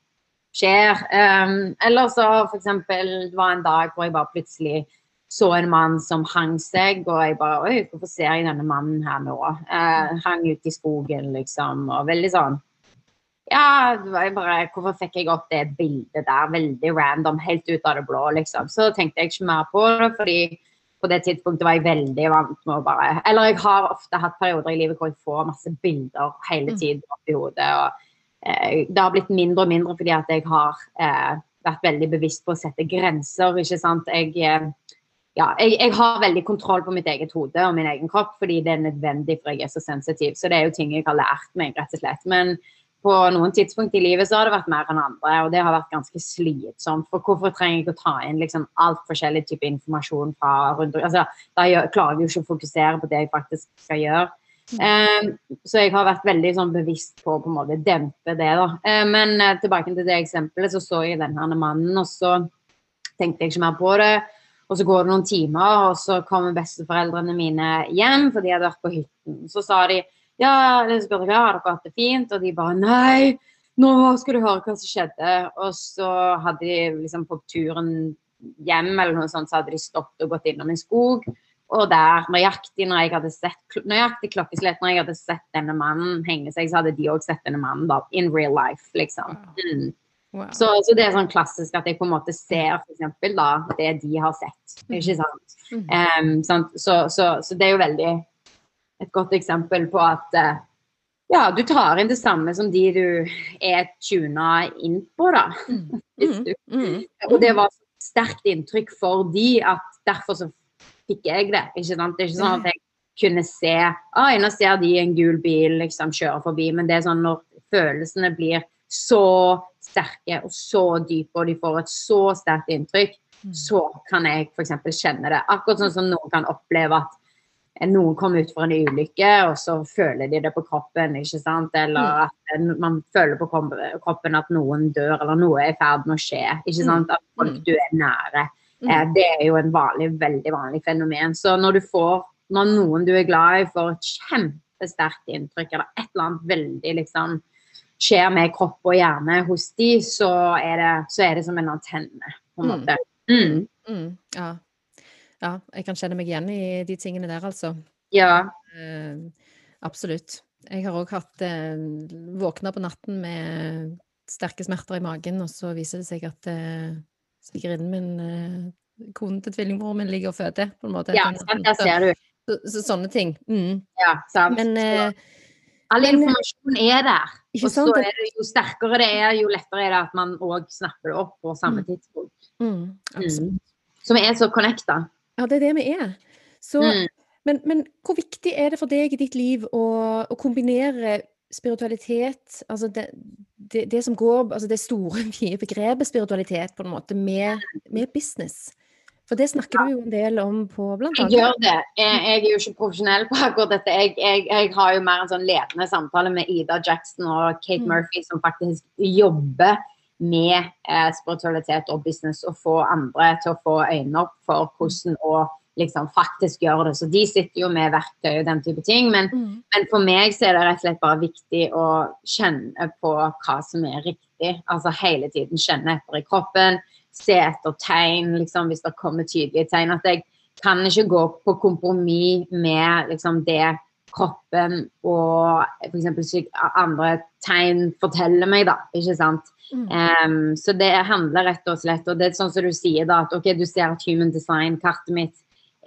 [0.55, 1.05] skjer.
[1.11, 4.85] Um, eller så for eksempel, det var en dag hvor jeg bare plutselig
[5.33, 9.01] så en mann som hang seg, og jeg bare Oi, hvorfor ser jeg denne mannen
[9.03, 9.35] her nå?
[9.67, 12.61] Uh, hang ute i skogen, liksom, og veldig sånn
[13.51, 16.51] Ja, det var jo bare Hvorfor fikk jeg opp det bildet der?
[16.53, 18.69] Veldig random, helt ut av det blå, liksom.
[18.71, 20.37] Så tenkte jeg ikke mer på det, fordi
[21.03, 24.37] på det tidspunktet var jeg veldig vant med å bare Eller jeg har ofte hatt
[24.39, 26.77] perioder i livet hvor jeg får masse bilder hele Mm.
[26.79, 27.71] tiden oppi hodet.
[27.75, 27.91] og
[28.45, 32.45] eh, Det har blitt mindre og mindre fordi at jeg har eh, vært veldig bevisst
[32.45, 33.57] på å sette grenser.
[33.59, 34.07] ikke sant?
[34.07, 34.69] Jeg, eh,
[35.35, 38.61] ja, jeg, jeg har veldig kontroll på mitt eget hode og min egen kropp fordi
[38.61, 40.35] det er nødvendig for jeg er så sensitiv.
[40.35, 42.23] Så det er jo ting jeg har lært meg, rett og slett.
[42.25, 42.57] Men
[43.03, 45.75] på noen tidspunkt i livet så har det vært mer enn andre, og det har
[45.75, 47.09] vært ganske slitsomt.
[47.11, 50.95] For hvorfor trenger jeg ikke å ta inn liksom alt forskjellig type informasjon fra rundt
[51.01, 51.25] altså,
[51.57, 54.31] Da klarer jeg jo ikke å fokusere på det jeg faktisk skal gjøre.
[54.79, 55.33] Um,
[55.67, 58.53] så jeg har vært veldig sånn, bevisst på å på en måte dempe det.
[58.59, 58.69] da.
[58.87, 62.37] Eh, men uh, tilbake til det eksempelet, så så jeg denne mannen, og så
[63.19, 64.13] tenkte jeg ikke mer på det.
[64.71, 68.69] Og så går det noen timer, og så kommer besteforeldrene mine hjem, for de hadde
[68.69, 69.41] vært på hytten.
[69.51, 69.99] Så sa de
[70.41, 73.37] ja, eller spurte jeg, har dere hatt det fint, og de bare nei,
[73.81, 75.31] nå skal du høre hva som skjedde.
[75.61, 76.09] Og så
[76.43, 77.89] hadde de liksom på turen
[78.65, 81.25] hjem eller noe sånt, så hadde de stoppet og gått innom en skog.
[81.73, 86.21] Og der, nøyaktig når jeg hadde sett nøyaktig klokkeslett når jeg hadde sett denne mannen
[86.27, 89.39] henge seg, så hadde de òg sett denne mannen da, in real life, liksom.
[89.63, 89.87] Mm.
[90.33, 90.49] Wow.
[90.53, 93.47] Så, så det er sånn klassisk at jeg på en måte ser for eksempel da,
[93.77, 94.77] det de har sett.
[94.89, 95.57] Ikke sant?
[95.69, 95.83] Mm.
[95.89, 96.77] Um, sant?
[96.77, 98.13] Så, så, så det er jo veldig
[99.03, 100.61] et godt eksempel på at eh,
[101.33, 103.05] ja, du tar inn det samme som de du
[103.63, 105.49] er tuna inn på, da.
[105.69, 106.01] Mm.
[106.23, 106.45] Mm.
[106.71, 106.99] Mm.
[107.31, 110.45] og det var et sterkt inntrykk for de at derfor så
[111.09, 111.63] fikk jeg det.
[111.75, 112.15] ikke sant?
[112.17, 112.79] Det er ikke sånn at jeg
[113.19, 113.73] kunne se
[114.21, 117.41] Oi, nå ser de en gul bil liksom kjøre forbi, men det er sånn når
[117.73, 118.63] følelsene blir
[118.93, 119.23] så
[119.83, 123.51] sterke og så dype, og de får et så sterkt inntrykk, Mm.
[123.53, 124.69] så kan jeg f.eks.
[125.01, 125.41] kjenne det.
[125.51, 127.17] Akkurat sånn som noen kan oppleve at
[127.81, 131.71] noen kommer ut for en ulykke, og så føler de det på kroppen, ikke sant?
[131.73, 133.47] Eller at man føler på
[134.03, 136.43] kroppen at noen dør, eller noe er i ferd med å skje.
[136.67, 137.09] ikke sant?
[137.11, 137.63] At folk Mm.
[137.65, 138.49] du er nære.
[138.83, 138.89] Mm.
[138.89, 141.33] Eh, det er jo en vanlig, veldig vanlig fenomen.
[141.33, 145.85] Så når du får, når noen du er glad i får et kjempesterkt inntrykk, eller
[145.97, 147.41] et eller annet veldig liksom
[147.99, 150.29] skjer med kropp og hjerne hos de, så
[150.61, 152.79] er det, så er det som en antenne, på en Mm.
[152.79, 152.97] måte.
[153.29, 153.67] Mm.
[153.89, 154.17] Mm.
[154.35, 154.55] Ja.
[155.43, 157.73] Ja, jeg kan kjenne meg igjen i de tingene der, altså.
[158.15, 158.49] Ja.
[158.77, 159.17] Eh,
[159.83, 160.39] absolutt.
[160.69, 161.75] Jeg har òg hatt eh,
[162.39, 163.97] våkna på natten med
[164.31, 166.93] sterke smerter i magen, og så viser det seg at eh,
[167.43, 171.15] svigerinnen min, eh, konen til tvillingbroren min, ligger og føder, på en måte.
[171.17, 172.13] ja, sant, der ser du.
[172.47, 173.35] Så, så, så sånne ting.
[173.47, 173.81] Mm.
[173.99, 174.57] Ja, sant.
[174.59, 175.11] Men eh,
[175.95, 177.35] all informasjon er der.
[177.59, 180.65] Og så er det jo sterkere det er, jo lettere er det at man òg
[180.73, 181.89] snapper det opp på samme Mm.
[181.91, 182.49] tidspunkt.
[182.59, 182.81] mm,
[183.19, 183.59] Mm.
[184.03, 184.97] Som er så connecta.
[185.39, 186.15] Ja, det er det vi er.
[186.61, 187.07] Så Mm.
[187.45, 189.83] Men, men hvor viktig er det for deg i ditt liv å,
[190.23, 191.21] å kombinere
[191.53, 193.09] spiritualitet, altså det,
[193.57, 197.59] det, det som går, altså det store, vide begrepet spiritualitet, på en måte, med,
[197.91, 198.71] med business?
[199.29, 201.31] For det snakker du jo en del om på blant annet.
[201.31, 201.77] Jeg gjør det.
[201.95, 203.93] Jeg, jeg er jo ikke profesjonell på akkurat dette.
[203.95, 207.79] Jeg, jeg, jeg har jo mer en sånn ledende samtale med Ida Jackson og Kate
[207.83, 207.87] Mm.
[207.91, 209.79] Murphy, som faktisk jobber
[210.23, 215.19] med eh, spiritualitet og business, og få andre til å få øynene opp for hvordan
[215.23, 215.43] å
[215.79, 216.97] liksom faktisk gjøre det.
[216.99, 219.09] Så de sitter jo med verktøy og den type ting.
[219.11, 219.63] Men, Mm.
[219.73, 221.85] men for meg så er det rett og slett bare viktig å
[222.25, 224.61] kjenne på hva som er riktig.
[224.69, 226.77] Altså hele tiden kjenne etter i kroppen,
[227.11, 229.91] se etter tegn, liksom, hvis det kommer tydelige tegn.
[229.91, 230.23] At jeg
[230.61, 233.77] kan ikke gå på kompromiss med liksom, det
[234.13, 236.35] kroppen og f.eks.
[236.77, 238.77] andre tegn forteller meg, da.
[238.97, 239.49] Ikke sant?
[239.73, 239.87] Mm.
[239.89, 243.23] Um, så det handler rett og slett Og det er sånn som du sier, da,
[243.25, 245.35] at ok, du ser at human design-kartet mitt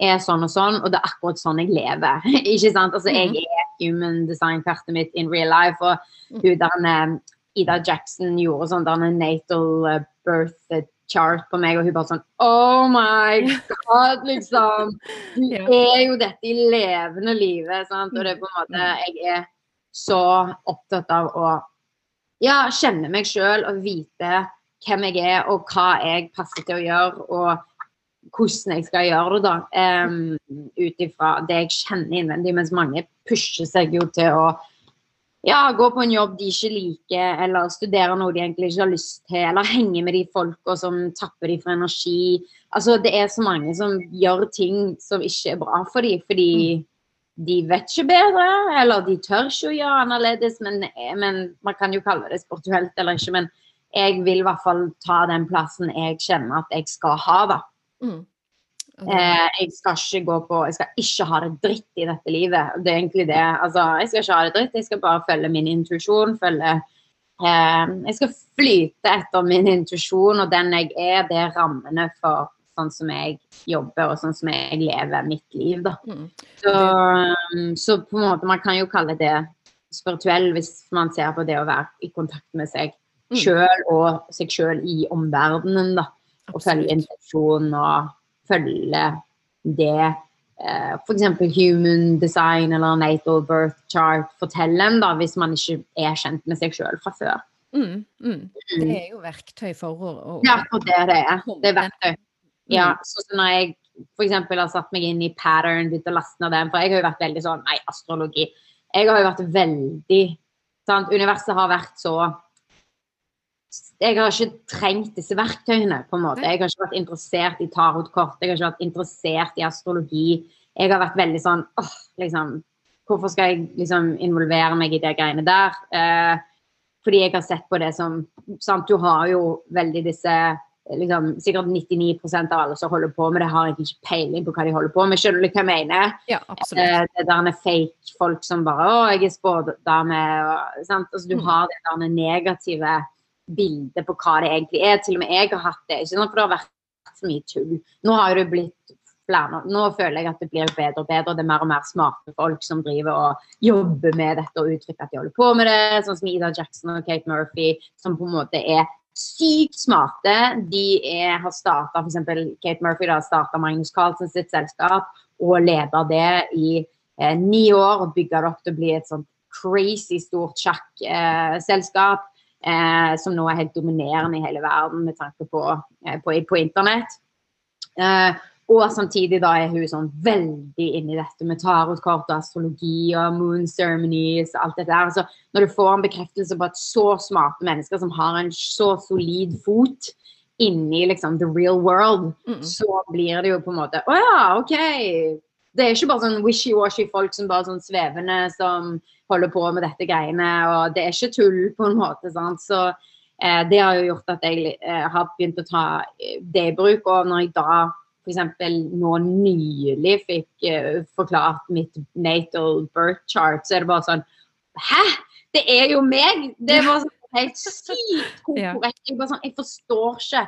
[0.03, 2.27] er sånn og sånn, og det er akkurat sånn jeg lever.
[2.53, 2.93] ikke sant?
[2.93, 7.17] Altså, jeg er human design-kartet mitt in real life, og hun der eh,
[7.57, 12.23] Ida Jackson gjorde sånn der natal eh, birth chart på meg, og hun bare sånn
[12.43, 13.43] Oh my
[13.87, 14.93] God, liksom!
[15.37, 18.15] Du er jo dette i levende livet, sant?
[18.15, 19.47] Og det er på en måte Jeg er
[19.95, 20.21] så
[20.69, 21.55] opptatt av å
[22.43, 24.43] ja, kjenne meg sjøl og vite
[24.85, 29.39] hvem jeg er, og hva jeg passer til å gjøre, og hvordan jeg skal gjøre
[29.39, 29.55] det, da.
[30.05, 30.35] Um,
[30.77, 34.51] Ut ifra det jeg kjenner innvendig, mens mange pusher seg jo til å
[35.47, 38.91] ja, gå på en jobb de ikke liker, eller studere noe de egentlig ikke har
[38.91, 42.43] lyst til, eller henge med de folka som tapper de for energi.
[42.75, 46.51] Altså, det er så mange som gjør ting som ikke er bra for dem, fordi
[47.47, 48.47] de vet ikke bedre,
[48.81, 50.83] eller de tør ikke å gjøre annerledes, men,
[51.21, 53.51] men man kan jo kalle det sportuelt eller ikke, men
[53.95, 57.59] jeg vil i hvert fall ta den plassen jeg kjenner at jeg skal ha, da.
[58.03, 58.25] Mm.
[58.97, 62.77] Eh, jeg skal ikke gå på Jeg skal ikke ha det dritt i dette livet.
[62.83, 63.37] Det er egentlig det.
[63.37, 66.37] Altså, jeg skal ikke ha det dritt, jeg skal bare følge min intuisjon.
[66.41, 72.09] Følge eh, Jeg skal flyte etter min intuisjon, og den jeg er, det er rammene
[72.21, 75.95] for sånn som jeg jobber, og sånn som jeg lever mitt liv, da.
[76.05, 76.27] Mm.
[76.61, 76.73] Så,
[77.81, 79.33] så på en måte man kan jo kalle det
[79.93, 82.93] spirituell hvis man ser på det å være i kontakt med seg
[83.27, 83.35] Mm.
[83.43, 86.05] sjøl og seg sjøl i omverdenen, da.
[86.53, 87.73] Og følge Absolutt.
[87.75, 88.07] og
[88.47, 89.03] følge
[89.77, 91.25] det eh, f.eks.
[91.57, 96.59] human design eller natal birth chart forteller en, da, hvis man ikke er kjent med
[96.59, 97.43] seg sjøl fra før.
[97.75, 98.05] Mm.
[98.23, 98.45] Mm.
[98.79, 101.43] Det er jo verktøy for å, å Det er det det er.
[101.61, 102.15] Det er verktøy.
[102.67, 103.03] Ja, Mm.
[103.07, 103.75] så når jeg
[104.17, 104.33] f.eks.
[104.49, 107.07] har satt meg inn i pattern, begynt å laste ned den, for jeg har jo
[107.07, 108.47] vært veldig sånn Nei, astrologi.
[108.93, 110.23] Jeg har jo vært veldig
[110.87, 111.11] sant?
[111.11, 112.13] Universet har vært så
[113.99, 116.43] Jeg har ikke trengt disse verktøyene, på en måte.
[116.45, 120.27] Jeg har ikke vært interessert i tarotkort, jeg har ikke vært interessert i astrologi.
[120.77, 122.59] Jeg har vært veldig sånn åh, liksom
[123.07, 125.71] Hvorfor skal jeg liksom involvere meg i de greiene der?
[125.95, 126.39] Eh,
[127.07, 128.17] fordi jeg har sett på det som
[128.59, 130.33] sant, Du har jo veldig disse
[130.91, 134.51] liksom, Sikkert 99% av alle som holder på med det, har egentlig ikke peiling på
[134.57, 135.19] hva de holder på med.
[135.19, 136.13] Skjønner du hva jeg mener?
[136.27, 136.83] Ja, absolutt.
[136.83, 141.07] Eh, det der er fake folk som bare 'Å, jeg er spådame', og sant.
[141.13, 141.43] Altså, du Mm.
[141.47, 143.05] har det der negative
[143.47, 145.01] bildet på hva det egentlig er.
[145.03, 146.01] Til og med jeg har hatt det.
[146.03, 146.31] Ikke sant?
[146.31, 147.75] For det har vært så mye tull.
[148.05, 149.61] Nå har det blitt flere.
[149.67, 151.35] Nå føler jeg at det blir bedre og bedre.
[151.35, 155.07] Det er mer og mer smarte folk som driver og jobber med dette og uttrykker
[155.07, 156.05] at de holder på med det.
[156.07, 160.35] Sånn som Ida Jackson og Kate Murphy, som på en måte er sykt smarte.
[160.71, 162.19] De er, har starta f.eks.
[162.63, 165.09] Kate Murphy har starta Magnus Carlsen sitt selskap
[165.43, 169.09] og leder det i eh, ni år og bygger det opp til å bli et
[169.09, 172.25] sånt crazy stort sjakkselskap.
[172.25, 172.33] Eh,
[173.21, 175.63] som nå er helt dominerende i hele verden med tanke på,
[176.07, 177.17] eh, på, på internett.
[177.99, 178.35] Eh,
[178.67, 183.63] og samtidig da er hun sånn veldig inni dette med tarotkort og astrologi og moon
[183.71, 185.13] ceremonies og alt dette der.
[185.15, 185.23] Så
[185.55, 189.55] når du får en bekreftelse på at så smarte mennesker som har en så solid
[189.63, 190.11] fot
[190.59, 192.63] inni liksom the real world, Mm.
[192.63, 194.73] så blir det jo på en måte Å ja, OK.
[195.77, 198.95] Det er ikke bare sånn wishy-washy folk som bare sånn svevende som
[199.29, 202.31] holder på med dette greiene, og det er ikke tull på en måte.
[202.33, 202.87] sant, så
[203.43, 205.83] eh, det har jo gjort at jeg eh, har begynt å ta
[206.17, 207.05] eh, det i bruk.
[207.05, 207.91] Og når jeg da
[208.27, 208.39] f.eks.
[208.97, 214.25] nå nylig fikk eh, forklart mitt natal birth chart, så er det bare sånn
[214.77, 215.03] Hæ?
[215.55, 216.51] Det er jo meg!
[216.59, 218.99] Det var sånn helt sykt korrekt.
[219.07, 220.43] Jeg, bare sånn, jeg forstår ikke.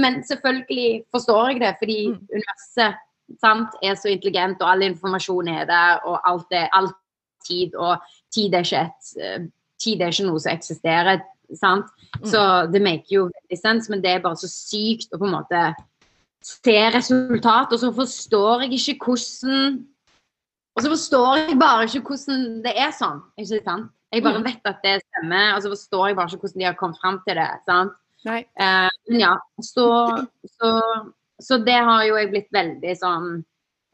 [0.00, 2.22] Men selvfølgelig forstår jeg det, fordi Mm.
[2.32, 3.02] universet
[3.40, 6.90] sant, er så intelligent, og all informasjon er der, og alt er all
[7.46, 9.46] tid, og tid er ikke, et, eh,
[9.80, 11.22] tid er ikke noe som eksisterer.
[11.54, 11.86] sant?
[12.20, 12.26] Mm.
[12.30, 12.40] Så
[12.72, 15.64] det maker jo veldig sens, men det er bare så sykt å på en måte
[16.44, 19.84] se resultat, og så forstår jeg ikke hvordan
[20.76, 23.20] Og så forstår jeg bare ikke hvordan det er sånn.
[23.38, 23.92] ikke sant?
[24.12, 24.44] Jeg bare Mm.
[24.44, 27.20] vet at det stemmer, og så forstår jeg bare ikke hvordan de har kommet fram
[27.28, 27.50] til det.
[27.68, 27.92] sant?
[28.24, 28.40] Nei.
[28.58, 29.86] Uh, men ja, så,
[30.58, 33.28] så, så det har jo jeg blitt veldig sånn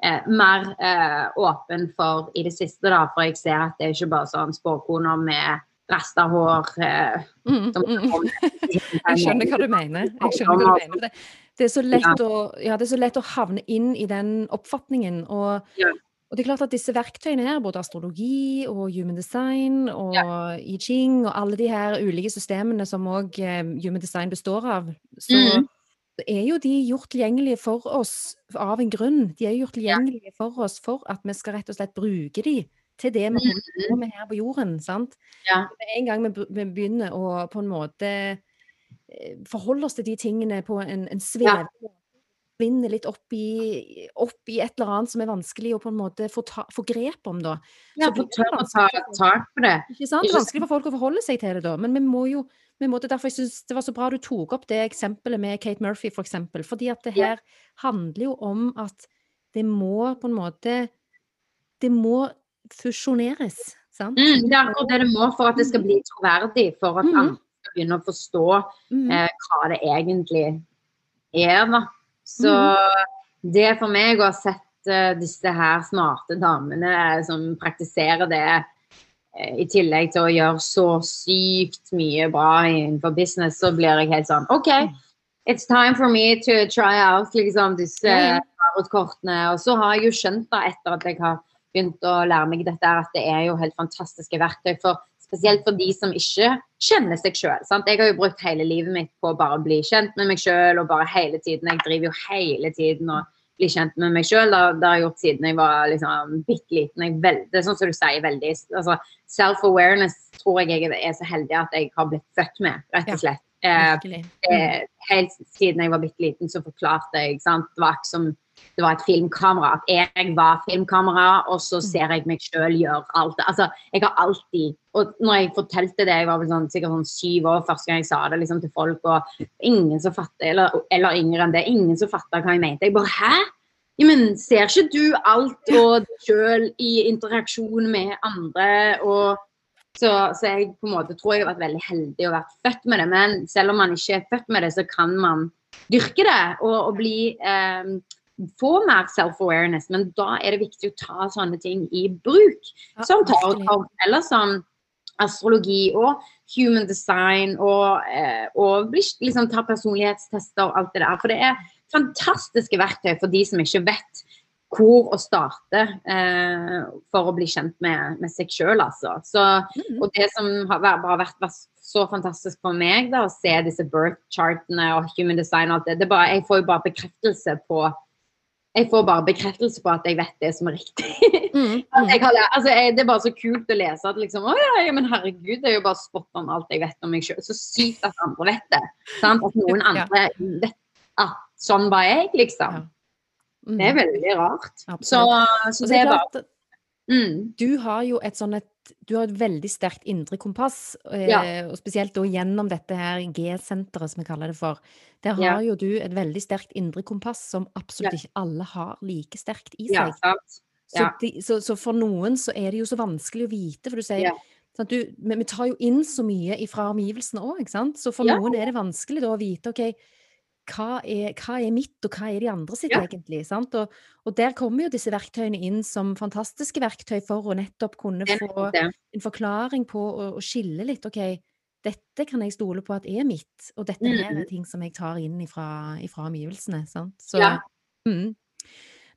[0.04, 3.06] eh, mer eh, åpen for i det siste, da.
[3.14, 6.68] For jeg ser at det er ikke bare sånn spåkoner med rasta hår.
[6.82, 8.26] Eh, Mm, mm.
[8.70, 10.10] Jeg skjønner hva du mener.
[10.20, 11.00] Jeg skjønner hva du mener.
[11.00, 11.10] Det,
[11.58, 14.46] det, er så lett å, ja, det er så lett å havne inn i den
[14.54, 15.24] oppfatningen.
[15.26, 15.90] Og, Ja.
[16.30, 20.14] og det er klart at disse verktøyene her, både astrologi og human design og
[20.60, 24.94] I Ching og alle de her ulike systemene som òg eh, human design består av,
[25.18, 25.66] så Mm.
[26.20, 29.22] Så er jo de gjort tilgjengelige for oss av en grunn.
[29.38, 32.58] De er gjort tilgjengelige for oss for at vi skal rett og slett bruke de
[33.00, 34.74] til det vi holder på med her på jorden.
[34.84, 35.16] sant?
[35.48, 35.64] Ja.
[35.96, 40.76] En gang vi begynner å på en måte eh, forholde oss til de tingene på
[40.82, 41.94] en, en svevende ja.
[42.60, 46.00] vinne litt opp i, opp i et eller annet som er vanskelig å på en
[46.02, 47.56] måte få, ta, få grep om, da.
[47.96, 49.78] Ja, få tak på det.
[49.96, 50.28] Ikke sant?
[50.28, 51.78] Vanskelig for folk å forholde seg til det, da.
[51.80, 52.44] Men vi må jo
[52.80, 55.40] vi må, er derfor jeg synes det var så bra du tok opp det eksempelet
[55.40, 56.62] med Kate Murphy, for eksempel.
[56.64, 57.38] Fordi at det her
[57.82, 59.06] handler jo om at
[59.54, 60.88] det må på en måte
[61.80, 62.28] Det må
[62.76, 63.56] fusjoneres,
[63.90, 64.18] sant?
[64.18, 67.06] Mm, det er akkurat det det må for at det skal bli troverdig, for at
[67.08, 68.44] andre skal begynne å forstå
[68.90, 69.10] Mhm.
[69.12, 70.62] eh, hva det egentlig
[71.34, 71.66] er.
[71.66, 71.80] Da.
[72.24, 72.52] Så
[73.42, 78.62] det for meg å ha sett eh, disse her smarte damene som praktiserer det, eh,
[79.38, 84.28] i tillegg til å gjøre så sykt mye bra innenfor business, så blir jeg helt
[84.28, 84.70] sånn OK,
[85.46, 88.16] it's time for me to try out liksom disse
[88.60, 89.52] tarotkortene.
[89.52, 91.38] Og så har jeg jo skjønt da, etter at jeg har
[91.70, 94.74] begynt å lære meg dette, at det er jo helt fantastiske verktøy.
[94.82, 97.62] for Spesielt for de som ikke kjenner seg sjøl.
[97.86, 100.80] Jeg har jo brukt hele livet mitt på å bare bli kjent med meg sjøl
[100.82, 101.70] og bare hele tiden.
[101.70, 103.28] Jeg driver jo hele tiden og
[103.60, 104.50] blir kjent med meg sjøl.
[104.50, 107.04] Det har jeg gjort siden jeg var liksom bitte liten.
[107.06, 108.96] Jeg vel- det er sånn som du sier, veldig altså,
[109.30, 113.22] Self-awareness tror jeg jeg er så heldig at jeg har blitt født med, rett og
[113.22, 113.44] slett.
[113.62, 113.98] Eh,
[114.50, 114.76] eh,
[115.10, 117.68] helt siden jeg var bitte liten, så forklarte jeg sant?
[117.76, 118.30] Det var ikke som
[118.76, 119.74] det var et filmkamera.
[119.78, 123.40] At jeg var filmkamera, og så ser jeg meg sjøl gjøre alt.
[123.46, 127.06] Altså, jeg har alltid Og når jeg fortalte det, jeg var vel sånn, sikkert sånn
[127.06, 130.74] syv år første gang jeg sa det liksom, til folk, og ingen som fatter, eller,
[130.90, 132.88] eller yngre enn det, ingen som fatta hva jeg mente.
[132.88, 133.36] Jeg bare Hæ?
[134.00, 138.98] Jamen, ser ikke du alt og deg sjøl i interaksjon med andre?
[139.04, 139.38] og
[139.98, 142.88] så, så jeg på en måte tror jeg har vært veldig heldig og vært født
[142.92, 143.08] med det.
[143.10, 145.48] Men selv om man ikke er født med det, så kan man
[145.90, 147.92] dyrke det og, og bli eh,
[148.60, 149.90] få mer self-awareness.
[149.92, 152.72] Men da er det viktig å ta sånne ting i bruk.
[152.96, 154.60] Ja, Som tarotkort eller som
[155.20, 156.22] astrologi og
[156.54, 161.20] human design og, eh, og liksom, ta personlighetstester og alt det der.
[161.20, 161.60] For det er
[161.92, 164.24] fantastiske verktøy for de som ikke vet
[164.70, 166.76] hvor å starte eh,
[167.10, 169.16] for å bli kjent med, med seg sjøl, altså.
[169.26, 169.42] Så,
[169.76, 170.02] Mhm.
[170.02, 174.20] og det som har vært, vært, så fantastisk for meg, da, å se disse birth
[174.30, 177.90] chartene og human design og alt det, det bare, Jeg får jo bare bekreftelse på
[178.78, 181.10] jeg får bare bekreftelse på at jeg vet det som er riktig.
[181.50, 182.06] Mm, mm.
[182.08, 184.92] jeg altså, jeg, det er bare så kult å lese at liksom, å ja, ja,
[184.94, 187.40] men herregud, det er jo bare spot on alt jeg vet om meg sjøl.
[187.42, 188.80] Så sykt at andre vet det.
[189.18, 189.42] Sant?
[189.42, 190.70] At noen andre vet
[191.18, 192.78] at sånn var jeg, liksom.
[192.78, 192.99] Ja.
[193.70, 193.78] Mm.
[193.78, 194.84] Det er veldig rart.
[195.00, 195.22] Så,
[195.72, 196.44] så det er bare
[197.10, 198.66] mm, du har jo et sånn et
[199.06, 201.40] du har et veldig sterkt indre kompass, eh, Ja.
[201.70, 204.80] og spesielt da gjennom dette her G-senteret, som vi kaller det for.
[205.22, 205.54] Der Ja.
[205.54, 208.18] har jo du et veldig sterkt indre kompass som absolutt Ja.
[208.18, 210.34] ikke alle har like sterkt i Ja, seg.
[210.88, 213.96] Så, de, så, så for noen så er det jo så vanskelig å vite, for
[213.96, 214.32] du sier Ja.
[214.76, 217.96] sant, du, men vi tar jo inn så mye fra omgivelsene òg, ikke sant.
[217.96, 218.36] Så for Ja.
[218.36, 219.94] noen er det vanskelig da å vite OK,
[220.70, 223.02] hva er, hva er mitt, og hva er de andre sitt, Ja.
[223.02, 223.42] egentlig?
[223.46, 223.74] Sant?
[223.74, 223.90] Og,
[224.26, 228.70] og der kommer jo disse verktøyene inn som fantastiske verktøy for å nettopp kunne få
[229.14, 231.04] en forklaring på å, å skille litt.
[231.06, 231.18] OK,
[231.82, 234.40] dette kan jeg stole på at er mitt, og dette Mm.
[234.40, 236.86] er ting som jeg tar inn ifra, ifra omgivelsene.
[236.88, 237.14] Sant?
[237.18, 237.58] Så, Ja.
[238.06, 238.34] mm.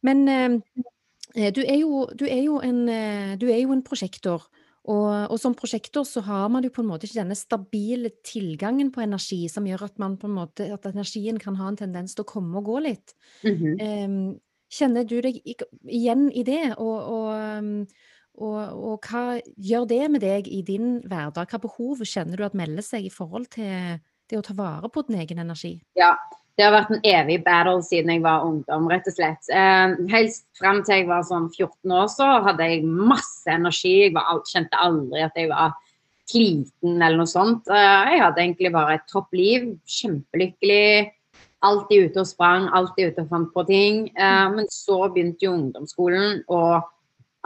[0.03, 4.47] Men eh, du er jo, du er jo en, eh, du er jo en prosjektor.
[4.83, 8.89] Og, og som prosjektor så har man jo på en måte ikke denne stabile tilgangen
[8.91, 12.15] på energi som gjør at man på en måte, at energien kan ha en tendens
[12.15, 13.15] til å komme og gå litt.
[13.45, 14.05] Mm -hmm.
[14.05, 15.39] um, kjenner du deg
[15.87, 16.75] igjen i det?
[16.77, 17.87] Og, og, um,
[18.33, 21.47] og, og hva gjør det med deg i din hverdag?
[21.47, 25.01] Hva behov kjenner du at melder seg i forhold til det å ta vare på
[25.07, 25.81] din egen energi?
[25.95, 26.17] Ja,
[26.57, 29.47] det har vært en evig battle siden jeg var ungdom, rett og slett.
[29.49, 33.95] Eh, helt frem til jeg var sånn 14 år, så hadde jeg masse energi.
[34.03, 35.73] Jeg var, alt- kjente aldri at jeg var
[36.29, 37.67] sliten eller noe sånt.
[37.67, 39.71] Eh, jeg hadde egentlig bare et topp liv.
[39.97, 41.11] Kjempelykkelig.
[41.63, 43.99] Alltid ute og sprang, alltid ute og fant på ting.
[44.15, 46.83] Eh, men så begynte jo ungdomsskolen, og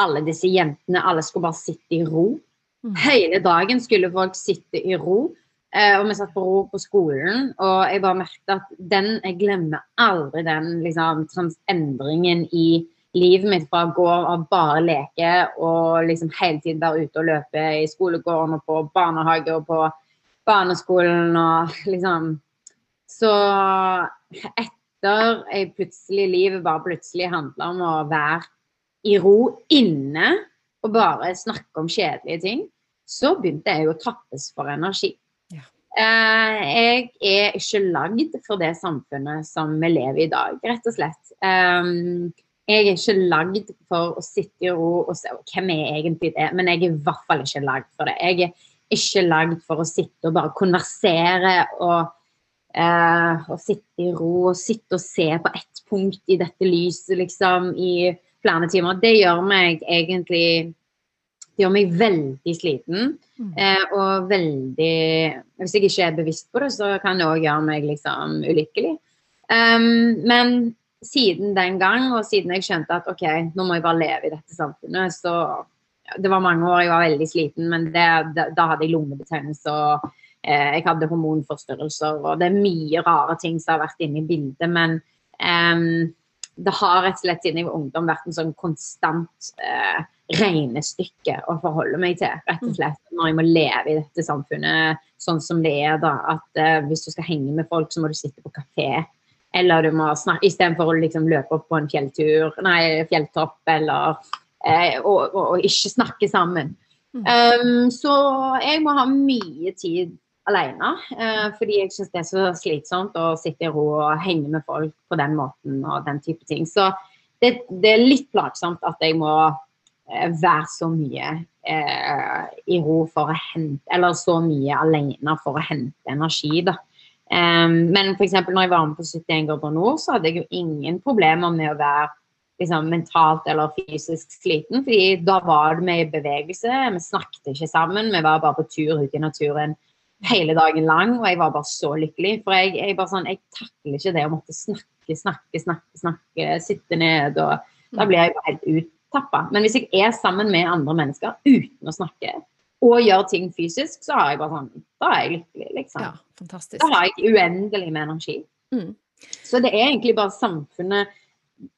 [0.01, 2.39] alle disse jentene, alle skulle bare sitte i ro.
[2.85, 2.95] Mm.
[3.07, 5.33] Hele dagen skulle folk sitte i ro.
[5.75, 9.35] Eh, og vi satt på ro på skolen, og jeg bare merket at den Jeg
[9.41, 12.85] glemmer aldri den liksom, trans endringen i
[13.17, 15.31] livet mitt fra å gå og bare leke
[15.63, 19.81] og liksom hele tiden være ute og løpe i skolegården og på barnehage og på
[20.47, 22.35] barneskolen og liksom
[23.07, 23.31] Så
[24.59, 28.43] etter jeg plutselig livet bare plutselig handla om å være
[29.07, 30.33] i ro inne
[30.83, 32.65] og bare snakke om kjedelige ting,
[33.07, 35.13] så begynte jeg å tappes for energi.
[35.97, 40.85] Eh, jeg er ikke lagd for det samfunnet som vi lever i i dag, rett
[40.85, 41.31] og slett.
[41.41, 42.29] Um,
[42.69, 46.53] jeg er ikke lagd for å sitte i ro og se hvem jeg egentlig er,
[46.53, 48.17] men jeg er i hvert fall ikke lagd for det.
[48.21, 52.13] Jeg er ikke lagd for å sitte og bare konversere og,
[52.77, 57.15] uh, og sitte i ro og sitte og se på ett punkt i dette lyset,
[57.23, 58.11] liksom, i
[58.45, 59.01] flere timer.
[59.01, 60.76] Det gjør meg egentlig Det
[61.57, 63.13] gjør meg veldig sliten.
[63.37, 63.53] Mm.
[63.57, 64.97] Eh, og veldig
[65.57, 68.97] Hvis jeg ikke er bevisst på det, så kan det òg gjøre meg liksom ulykkelig.
[69.47, 73.23] Um, men siden den gang, og siden jeg skjønte at OK,
[73.55, 75.65] nå må jeg bare leve i dette samfunnet, så
[76.07, 79.73] Det var mange år jeg var veldig sliten, men det, da, da hadde jeg lungebetennelse
[79.75, 80.05] og
[80.39, 84.27] eh, jeg hadde hormonforstyrrelser, og det er mye rare ting som har vært inne i
[84.29, 85.01] bildet, men
[85.35, 86.07] um,
[86.57, 89.99] det har rett og slett siden jeg var ungdom vært en sånn konstant eh,
[90.41, 92.33] regnestykke å forholde meg til.
[92.49, 92.77] rett og mm.
[92.79, 95.99] slett, Når jeg må leve i dette samfunnet sånn som det er.
[96.01, 99.05] da, at eh, Hvis du skal henge med folk, så må du sitte på kafé.
[99.55, 104.17] Eller du må snakke istedenfor å liksom løpe opp på en fjelltur, nei, fjelltopp, eller
[104.65, 106.75] eh, og, og, og, ikke snakke sammen.
[107.17, 108.13] Um, så
[108.61, 110.11] jeg må ha mye tid
[110.47, 110.93] alene.
[111.17, 114.65] Eh, fordi jeg syns det er så slitsomt å sitte i ro og henge med
[114.67, 116.65] folk på den måten og den type ting.
[116.69, 116.89] Så
[117.43, 121.33] det, det er litt plagsomt at jeg må eh, være så mye
[121.67, 122.43] eh,
[122.73, 126.77] i ro for å hente Eller så mye alene for å hente energi, da.
[127.27, 128.37] Um, men f.eks.
[128.47, 131.73] når jeg var med på 71 grader nord, så hadde jeg jo ingen problemer med
[131.73, 132.05] å være
[132.61, 134.85] liksom, mentalt eller fysisk sliten.
[134.85, 139.03] fordi da var med i bevegelse, vi snakket ikke sammen, vi var bare på tur
[139.03, 139.75] ute i naturen
[140.25, 142.41] hele dagen lang, og jeg var bare så lykkelig.
[142.45, 146.51] For jeg, jeg bare sånn, jeg takler ikke det å måtte snakke, snakke, snakke, snakke,
[146.65, 147.37] sitte ned.
[147.41, 149.43] og Da blir jeg bare helt uttappa.
[149.53, 152.33] Men hvis jeg er sammen med andre mennesker uten å snakke,
[152.85, 156.03] og gjør ting fysisk, så har jeg bare sånn, da er jeg lykkelig, liksom.
[156.05, 156.81] Ja, fantastisk.
[156.83, 158.37] Da har jeg uendelig med energi.
[158.75, 158.91] Mm.
[159.41, 161.15] Så det er egentlig bare samfunnet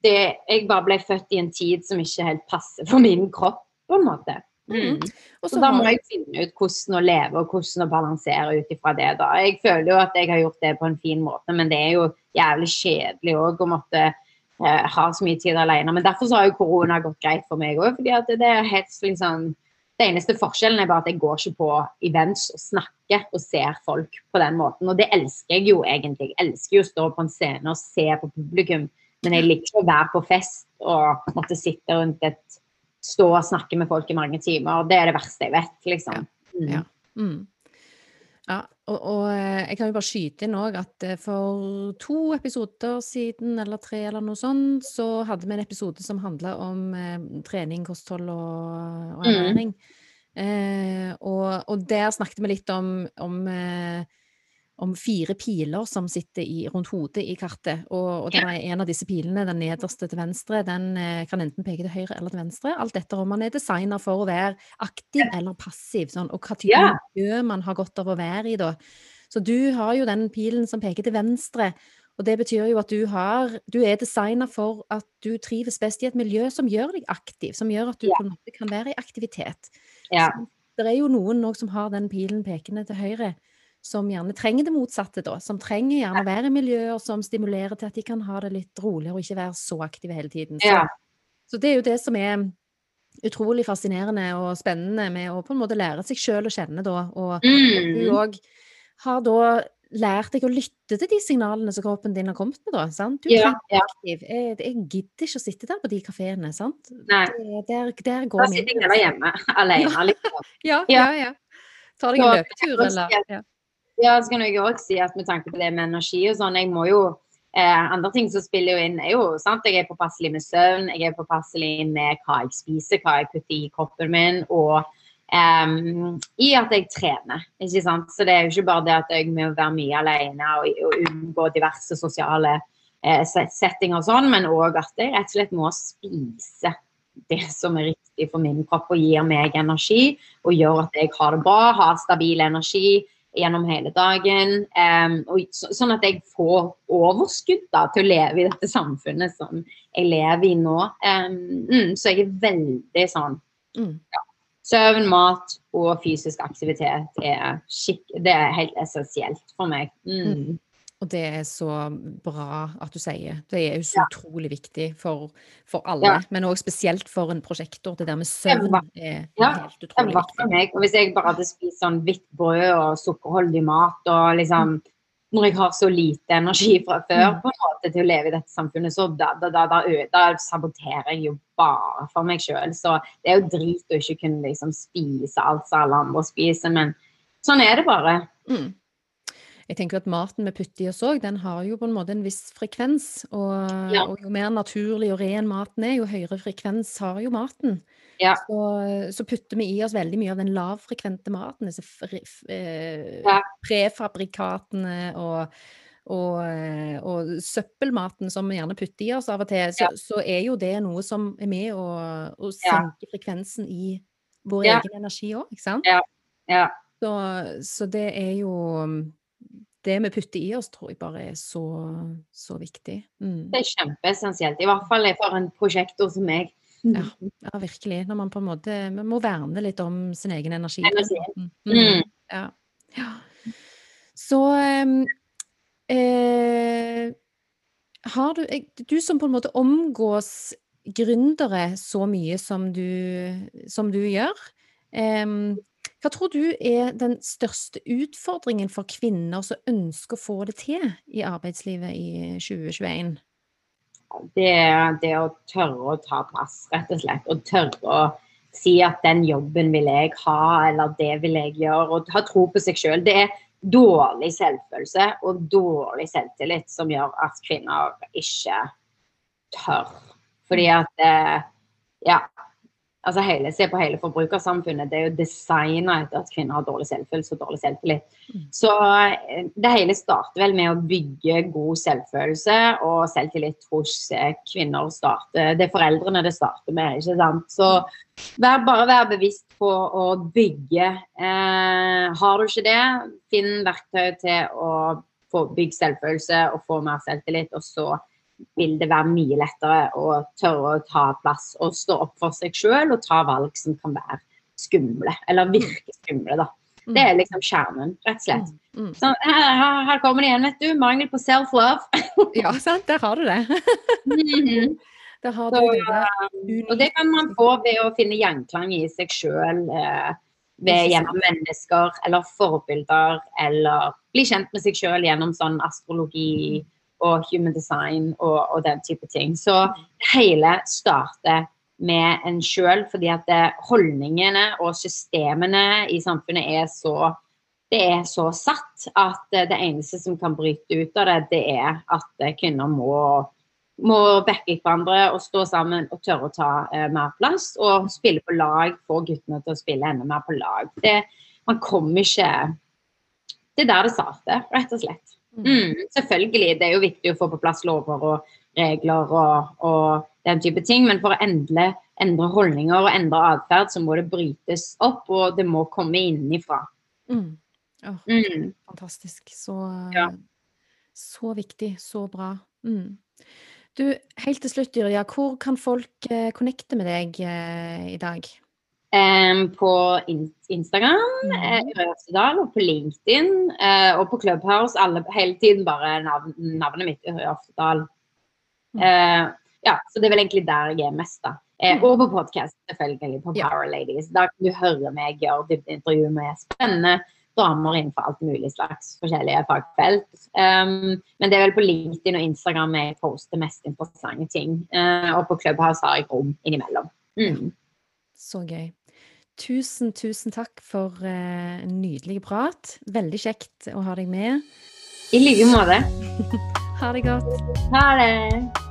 [0.04, 3.62] det, Jeg bare ble født i en tid som ikke helt passer for min kropp,
[3.88, 4.36] på en måte.
[4.70, 4.98] Mm.
[5.02, 8.74] Så, så da må jeg finne ut hvordan å leve og hvordan å balansere ut
[8.74, 9.12] ifra det.
[9.22, 9.30] da.
[9.42, 11.96] Jeg føler jo at jeg har gjort det på en fin måte, men det er
[11.96, 15.96] jo jævlig kjedelig òg å måtte eh, ha så mye tid alene.
[15.96, 17.98] Men derfor så har jo korona gått greit for meg òg.
[17.98, 19.50] fordi det er helt liksom
[20.00, 21.74] det eneste forskjellen er bare at jeg går ikke på
[22.08, 24.88] events og snakker og ser folk på den måten.
[24.88, 26.30] Og det elsker jeg jo egentlig.
[26.32, 28.88] Jeg elsker jo å stå på en scene og se på publikum.
[29.26, 32.60] Men jeg liker ikke å være på fest og måtte sitte rundt et
[33.04, 34.84] stå og snakke med folk i mange timer.
[34.90, 36.28] Det er det verste jeg vet, liksom.
[36.56, 36.68] Mm.
[36.74, 36.84] Ja.
[37.20, 37.38] Mm.
[38.50, 38.60] ja.
[38.90, 42.98] Og, og, eh, jeg kan jo bare skyte inn òg at eh, for to episoder
[43.06, 47.18] siden, eller tre eller noe sånt, så hadde vi en episode som handla om eh,
[47.46, 49.30] trening, kosthold og, og mm.
[49.30, 49.74] ernæring.
[49.78, 49.96] Mm.
[50.40, 54.08] Eh, og, og, der snakket vi litt om, om eh,
[54.84, 57.84] om fire piler som sitter i, rundt hodet i kartet.
[57.92, 61.66] Og, og er en av disse pilene, den nederste til venstre, den eh, kan enten
[61.68, 62.74] peke til høyre eller til venstre.
[62.80, 64.56] Alt etter om man er designer for å være
[64.86, 66.84] aktiv eller passiv, sånn, og hva type
[67.16, 68.74] miljø man har godt av å være i da.
[69.30, 71.74] Så du har jo den pilen som peker til venstre.
[72.20, 76.02] Og det betyr jo at du, har, du er designer for at du trives best
[76.04, 78.72] i et miljø som gjør deg aktiv, som gjør at du på en måte kan
[78.72, 79.72] være i aktivitet.
[80.12, 80.28] Ja.
[80.36, 83.34] Så, det er jo noen som har den pilen pekende til høyre
[83.90, 85.40] som gjerne trenger det motsatte, da.
[85.42, 88.54] Som trenger gjerne å være i miljøer som stimulerer til at de kan ha det
[88.54, 90.62] litt roligere og ikke være så aktive hele tiden.
[90.62, 90.86] Så, ja.
[91.50, 92.46] så det er jo det som er
[93.26, 97.10] utrolig fascinerende og spennende med å på en måte lære seg sjøl å kjenne, da.
[97.18, 97.92] Og mm.
[97.98, 98.40] du òg
[99.06, 99.42] har da
[99.90, 102.86] lært deg å lytte til de signalene som kroppen din har kommet med, da.
[102.94, 103.24] Sant?
[103.26, 103.82] Du ja, ja.
[103.82, 104.22] aktiv.
[104.22, 106.92] Jeg, jeg, gidder ikke å sitte der på de kafeene, sant.
[107.10, 107.26] Nei.
[107.34, 110.52] Det, der, der går da sitter jeg der hjemme alene, liksom.
[110.68, 111.32] ja, ja, ja.
[112.00, 113.18] Tar deg en løpetur, eller?
[113.34, 113.42] Ja.
[114.00, 116.56] Ja, så kan jeg også si at med tanke på det med energi og sånn,
[116.56, 117.02] jeg må jo
[117.52, 120.88] eh, Andre ting som spiller jo inn, er jo sant, jeg er påpasselig med søvn,
[120.94, 124.80] jeg er påpasselig med hva jeg spiser, hva jeg putter i kroppen min, og
[125.36, 127.44] um, i at jeg trener.
[127.60, 128.16] ikke sant?
[128.16, 130.98] Så det er jo ikke bare det at jeg må være mye alene og, og
[131.12, 132.56] unngå diverse sosiale
[133.04, 136.76] eh, settinger og sånn, men òg at jeg rett og slett må spise
[137.28, 140.14] det som er riktig for min kropp og gir meg energi
[140.48, 143.02] og gjør at jeg har det bra, har stabil energi
[143.38, 144.64] gjennom hele dagen.
[144.74, 149.36] Um, og, så, sånn at jeg får overskudd da, til å leve i dette samfunnet
[149.38, 150.80] som jeg lever i nå.
[151.04, 151.38] Um,
[151.70, 153.38] mm, så jeg er veldig sånn
[153.78, 153.94] mm.
[154.16, 154.26] ja.
[154.70, 159.90] Søvn, mat og fysisk aktivitet er, skikk, det er helt essensielt for meg.
[160.06, 160.60] Mm.
[161.00, 161.70] Og det er så
[162.26, 163.38] bra at du sier.
[163.48, 164.06] Det er jo så ja.
[164.10, 165.30] utrolig viktig for,
[165.70, 166.18] for alle, ja.
[166.36, 167.96] men òg spesielt for en prosjektor.
[167.96, 169.54] Det der med søvn er ja.
[169.62, 170.36] helt utrolig viktig.
[170.42, 170.74] For meg.
[170.76, 174.96] Og hvis jeg bare hadde spist sånn hvitt brød og sukkerholdig mat og liksom mm.
[175.30, 177.36] Når jeg har så lite energi fra før mm.
[177.44, 180.24] på en måte til å leve i dette samfunnet, så da, da, da, da, da
[180.42, 182.74] saboterer jeg jo bare for meg sjøl.
[182.74, 186.74] Så det er jo drit å ikke kunne liksom spise alt som alle andre spiser,
[186.74, 186.96] men
[187.46, 188.16] sånn er det bare.
[188.50, 188.72] Mm.
[189.70, 192.16] Jeg tenker at maten vi putter i oss òg, den har jo på en måte
[192.16, 193.28] en viss frekvens.
[193.30, 193.54] Og,
[193.94, 194.08] ja.
[194.08, 197.78] og, jo mer naturlig og ren maten er, jo høyere frekvens har jo maten.
[198.20, 198.34] Ja.
[198.48, 198.64] Så,
[199.16, 201.86] så, putter vi i oss veldig mye av den lavfrekvente maten, disse
[202.50, 203.38] eh, ja.
[203.64, 205.54] prefabrikatene og,
[206.10, 210.26] og, eh, og, søppelmaten som vi gjerne putter i oss av og til, så, så
[210.26, 211.88] er jo det noe som er med å,
[212.34, 214.00] å senke frekvensen i
[214.50, 215.88] vår egen energi òg, ikke sant?
[216.50, 216.66] Ja.
[217.00, 217.14] Så,
[217.64, 218.52] så, det er jo
[219.90, 221.64] det vi putter i oss, tror jeg bare er så,
[222.32, 223.02] så viktig.
[223.24, 223.50] Mm.
[223.52, 224.62] Det er kjempeessensielt.
[224.62, 226.54] I hvert fall for en prosjektor som meg.
[226.84, 227.04] Ja,
[227.44, 228.06] ja, virkelig.
[228.08, 230.84] Når man på en måte man må verne litt om sin egen energi.
[230.88, 231.20] energi.
[231.36, 231.50] Mm.
[231.74, 232.04] mm.
[232.32, 232.46] Ja.
[232.96, 233.10] ja.
[234.20, 235.02] Så ehm,
[235.90, 237.10] eh,
[238.14, 238.46] har du
[238.86, 240.54] Du som på en måte omgås
[240.86, 244.38] gründere så mye som du, som du gjør,
[244.94, 245.26] eh,
[246.00, 250.86] hva tror du er den største utfordringen for kvinner som ønsker å få det til
[251.12, 253.18] i arbeidslivet i 2021?
[254.36, 257.28] Det er det å tørre å ta plass, rett og slett.
[257.28, 258.00] Og tørre å
[258.56, 260.40] si at den jobben vil jeg ha,
[260.70, 262.00] eller det vil jeg gjøre.
[262.00, 263.04] Og ha tro på seg sjøl.
[263.06, 268.64] Det er dårlig selvfølelse og dårlig selvtillit som gjør at kvinner ikke
[269.56, 269.92] tør.
[270.50, 271.38] Fordi at eh,
[272.08, 272.24] ja,
[273.08, 274.90] altså hele, Se på hele forbrukersamfunnet.
[274.92, 278.20] Det er jo designa etter at kvinner har dårlig selvfølelse og dårlig selvtillit.
[278.34, 278.44] Mm.
[278.56, 284.34] Så eh, det hele starter vel med å bygge god selvfølelse og selvtillit hos eh,
[284.52, 284.90] kvinner.
[284.94, 287.00] Starter, Det er foreldrene det starter med.
[287.00, 287.48] ikke sant?
[287.54, 287.70] Så
[288.42, 290.92] vær, bare vær bevisst på å bygge.
[291.20, 292.82] Eh, har du ikke det,
[293.32, 294.74] finn verktøy til å
[295.30, 297.54] få bygge selvfølelse og få mer selvtillit.
[297.54, 297.92] og så
[298.60, 302.56] vil det være mye lettere å tørre å ta plass og stå opp for seg
[302.56, 304.22] sjøl og ta valg som kan være
[304.60, 306.50] skumle, eller virke skumle, da.
[306.90, 306.94] Mm.
[306.96, 308.54] Det er liksom kjernen, rett og slett.
[308.74, 308.94] Mm, mm.
[308.98, 310.70] Så her, her, kommer det igjen, vet du.
[310.80, 312.02] Mangel på self-love.
[312.42, 312.88] ja, sant.
[312.90, 313.46] Der har du det.
[314.10, 314.78] -hmm.
[315.24, 316.08] Der har du det.
[316.34, 319.70] Um, og det kan man få ved å finne gjenklang i seg sjøl.
[319.70, 320.16] Eh,
[320.62, 326.66] ved, gjennom mennesker eller forbilder, eller bli kjent med seg sjøl gjennom sånn astrologi
[327.00, 329.38] og human design og, og den type ting.
[329.38, 329.68] Så
[330.14, 331.48] hele starter
[331.80, 333.30] med en sjøl, fordi at
[333.70, 337.14] holdningene og systemene i samfunnet er så
[337.70, 341.82] det er så satt at det eneste som kan bryte ut av det, det er
[341.94, 342.96] at kvinner må,
[343.86, 347.52] må backe hverandre og stå sammen og tørre å ta eh, mer plass.
[347.62, 350.74] Og spille på lag, få guttene til å spille enda mer på lag.
[350.82, 350.98] Det,
[351.50, 352.32] man kommer ikke
[353.54, 355.19] Det er der det starter, rett og slett.
[355.38, 356.56] Mm, selvfølgelig.
[356.60, 360.64] Det er jo viktig å få på plass lover og regler og, og den type
[360.68, 360.88] ting.
[360.90, 361.72] Men for å endre,
[362.02, 366.64] endre holdninger og endre atferd, så må det brytes opp, og det må komme innenfra.
[367.12, 367.30] Mm.
[367.88, 368.50] Oh, mm.
[368.68, 369.32] Fantastisk.
[369.36, 369.56] Så,
[369.96, 370.10] ja.
[370.94, 371.76] så, viktig.
[371.82, 372.34] Så bra.
[372.68, 372.98] Mm.
[373.78, 373.86] Du,
[374.26, 378.26] helt til slutt, Yrja, hvor kan folk eh, connecte med deg eh, i dag?
[378.90, 381.34] Um, på in Instagram, mm.
[382.10, 383.28] uh, og på LinkedIn
[383.62, 384.80] uh, og på Clubhouse.
[384.82, 387.84] Alle, hele tiden bare navn, navnet mitt Øre Oftedal.
[388.74, 389.30] Uh,
[389.62, 391.36] ja, så det er vel egentlig der jeg er mest, da.
[391.62, 393.70] Uh, Og på podkast, selvfølgelig, på Power ja.
[393.76, 394.10] Ladies.
[394.16, 396.96] Da kan du høre meg gjøre dybdeintervju med spennende
[397.38, 400.10] damer innenfor alt mulig slags forskjellige fagfelt.
[400.34, 404.64] Um, men det er vel på LinkedIn og Instagram jeg poster mest interessante ting.
[405.14, 406.90] og på Clubhouse har jeg rom innimellom.
[407.22, 407.54] Mm.
[408.18, 408.72] Så gøy.
[409.40, 412.76] Tusen, tusen takk for en nydelig prat.
[412.92, 414.44] Veldig kjekt å ha deg med.
[415.16, 415.80] I like måte.
[416.82, 417.54] ha det godt.
[417.72, 418.69] Ha det.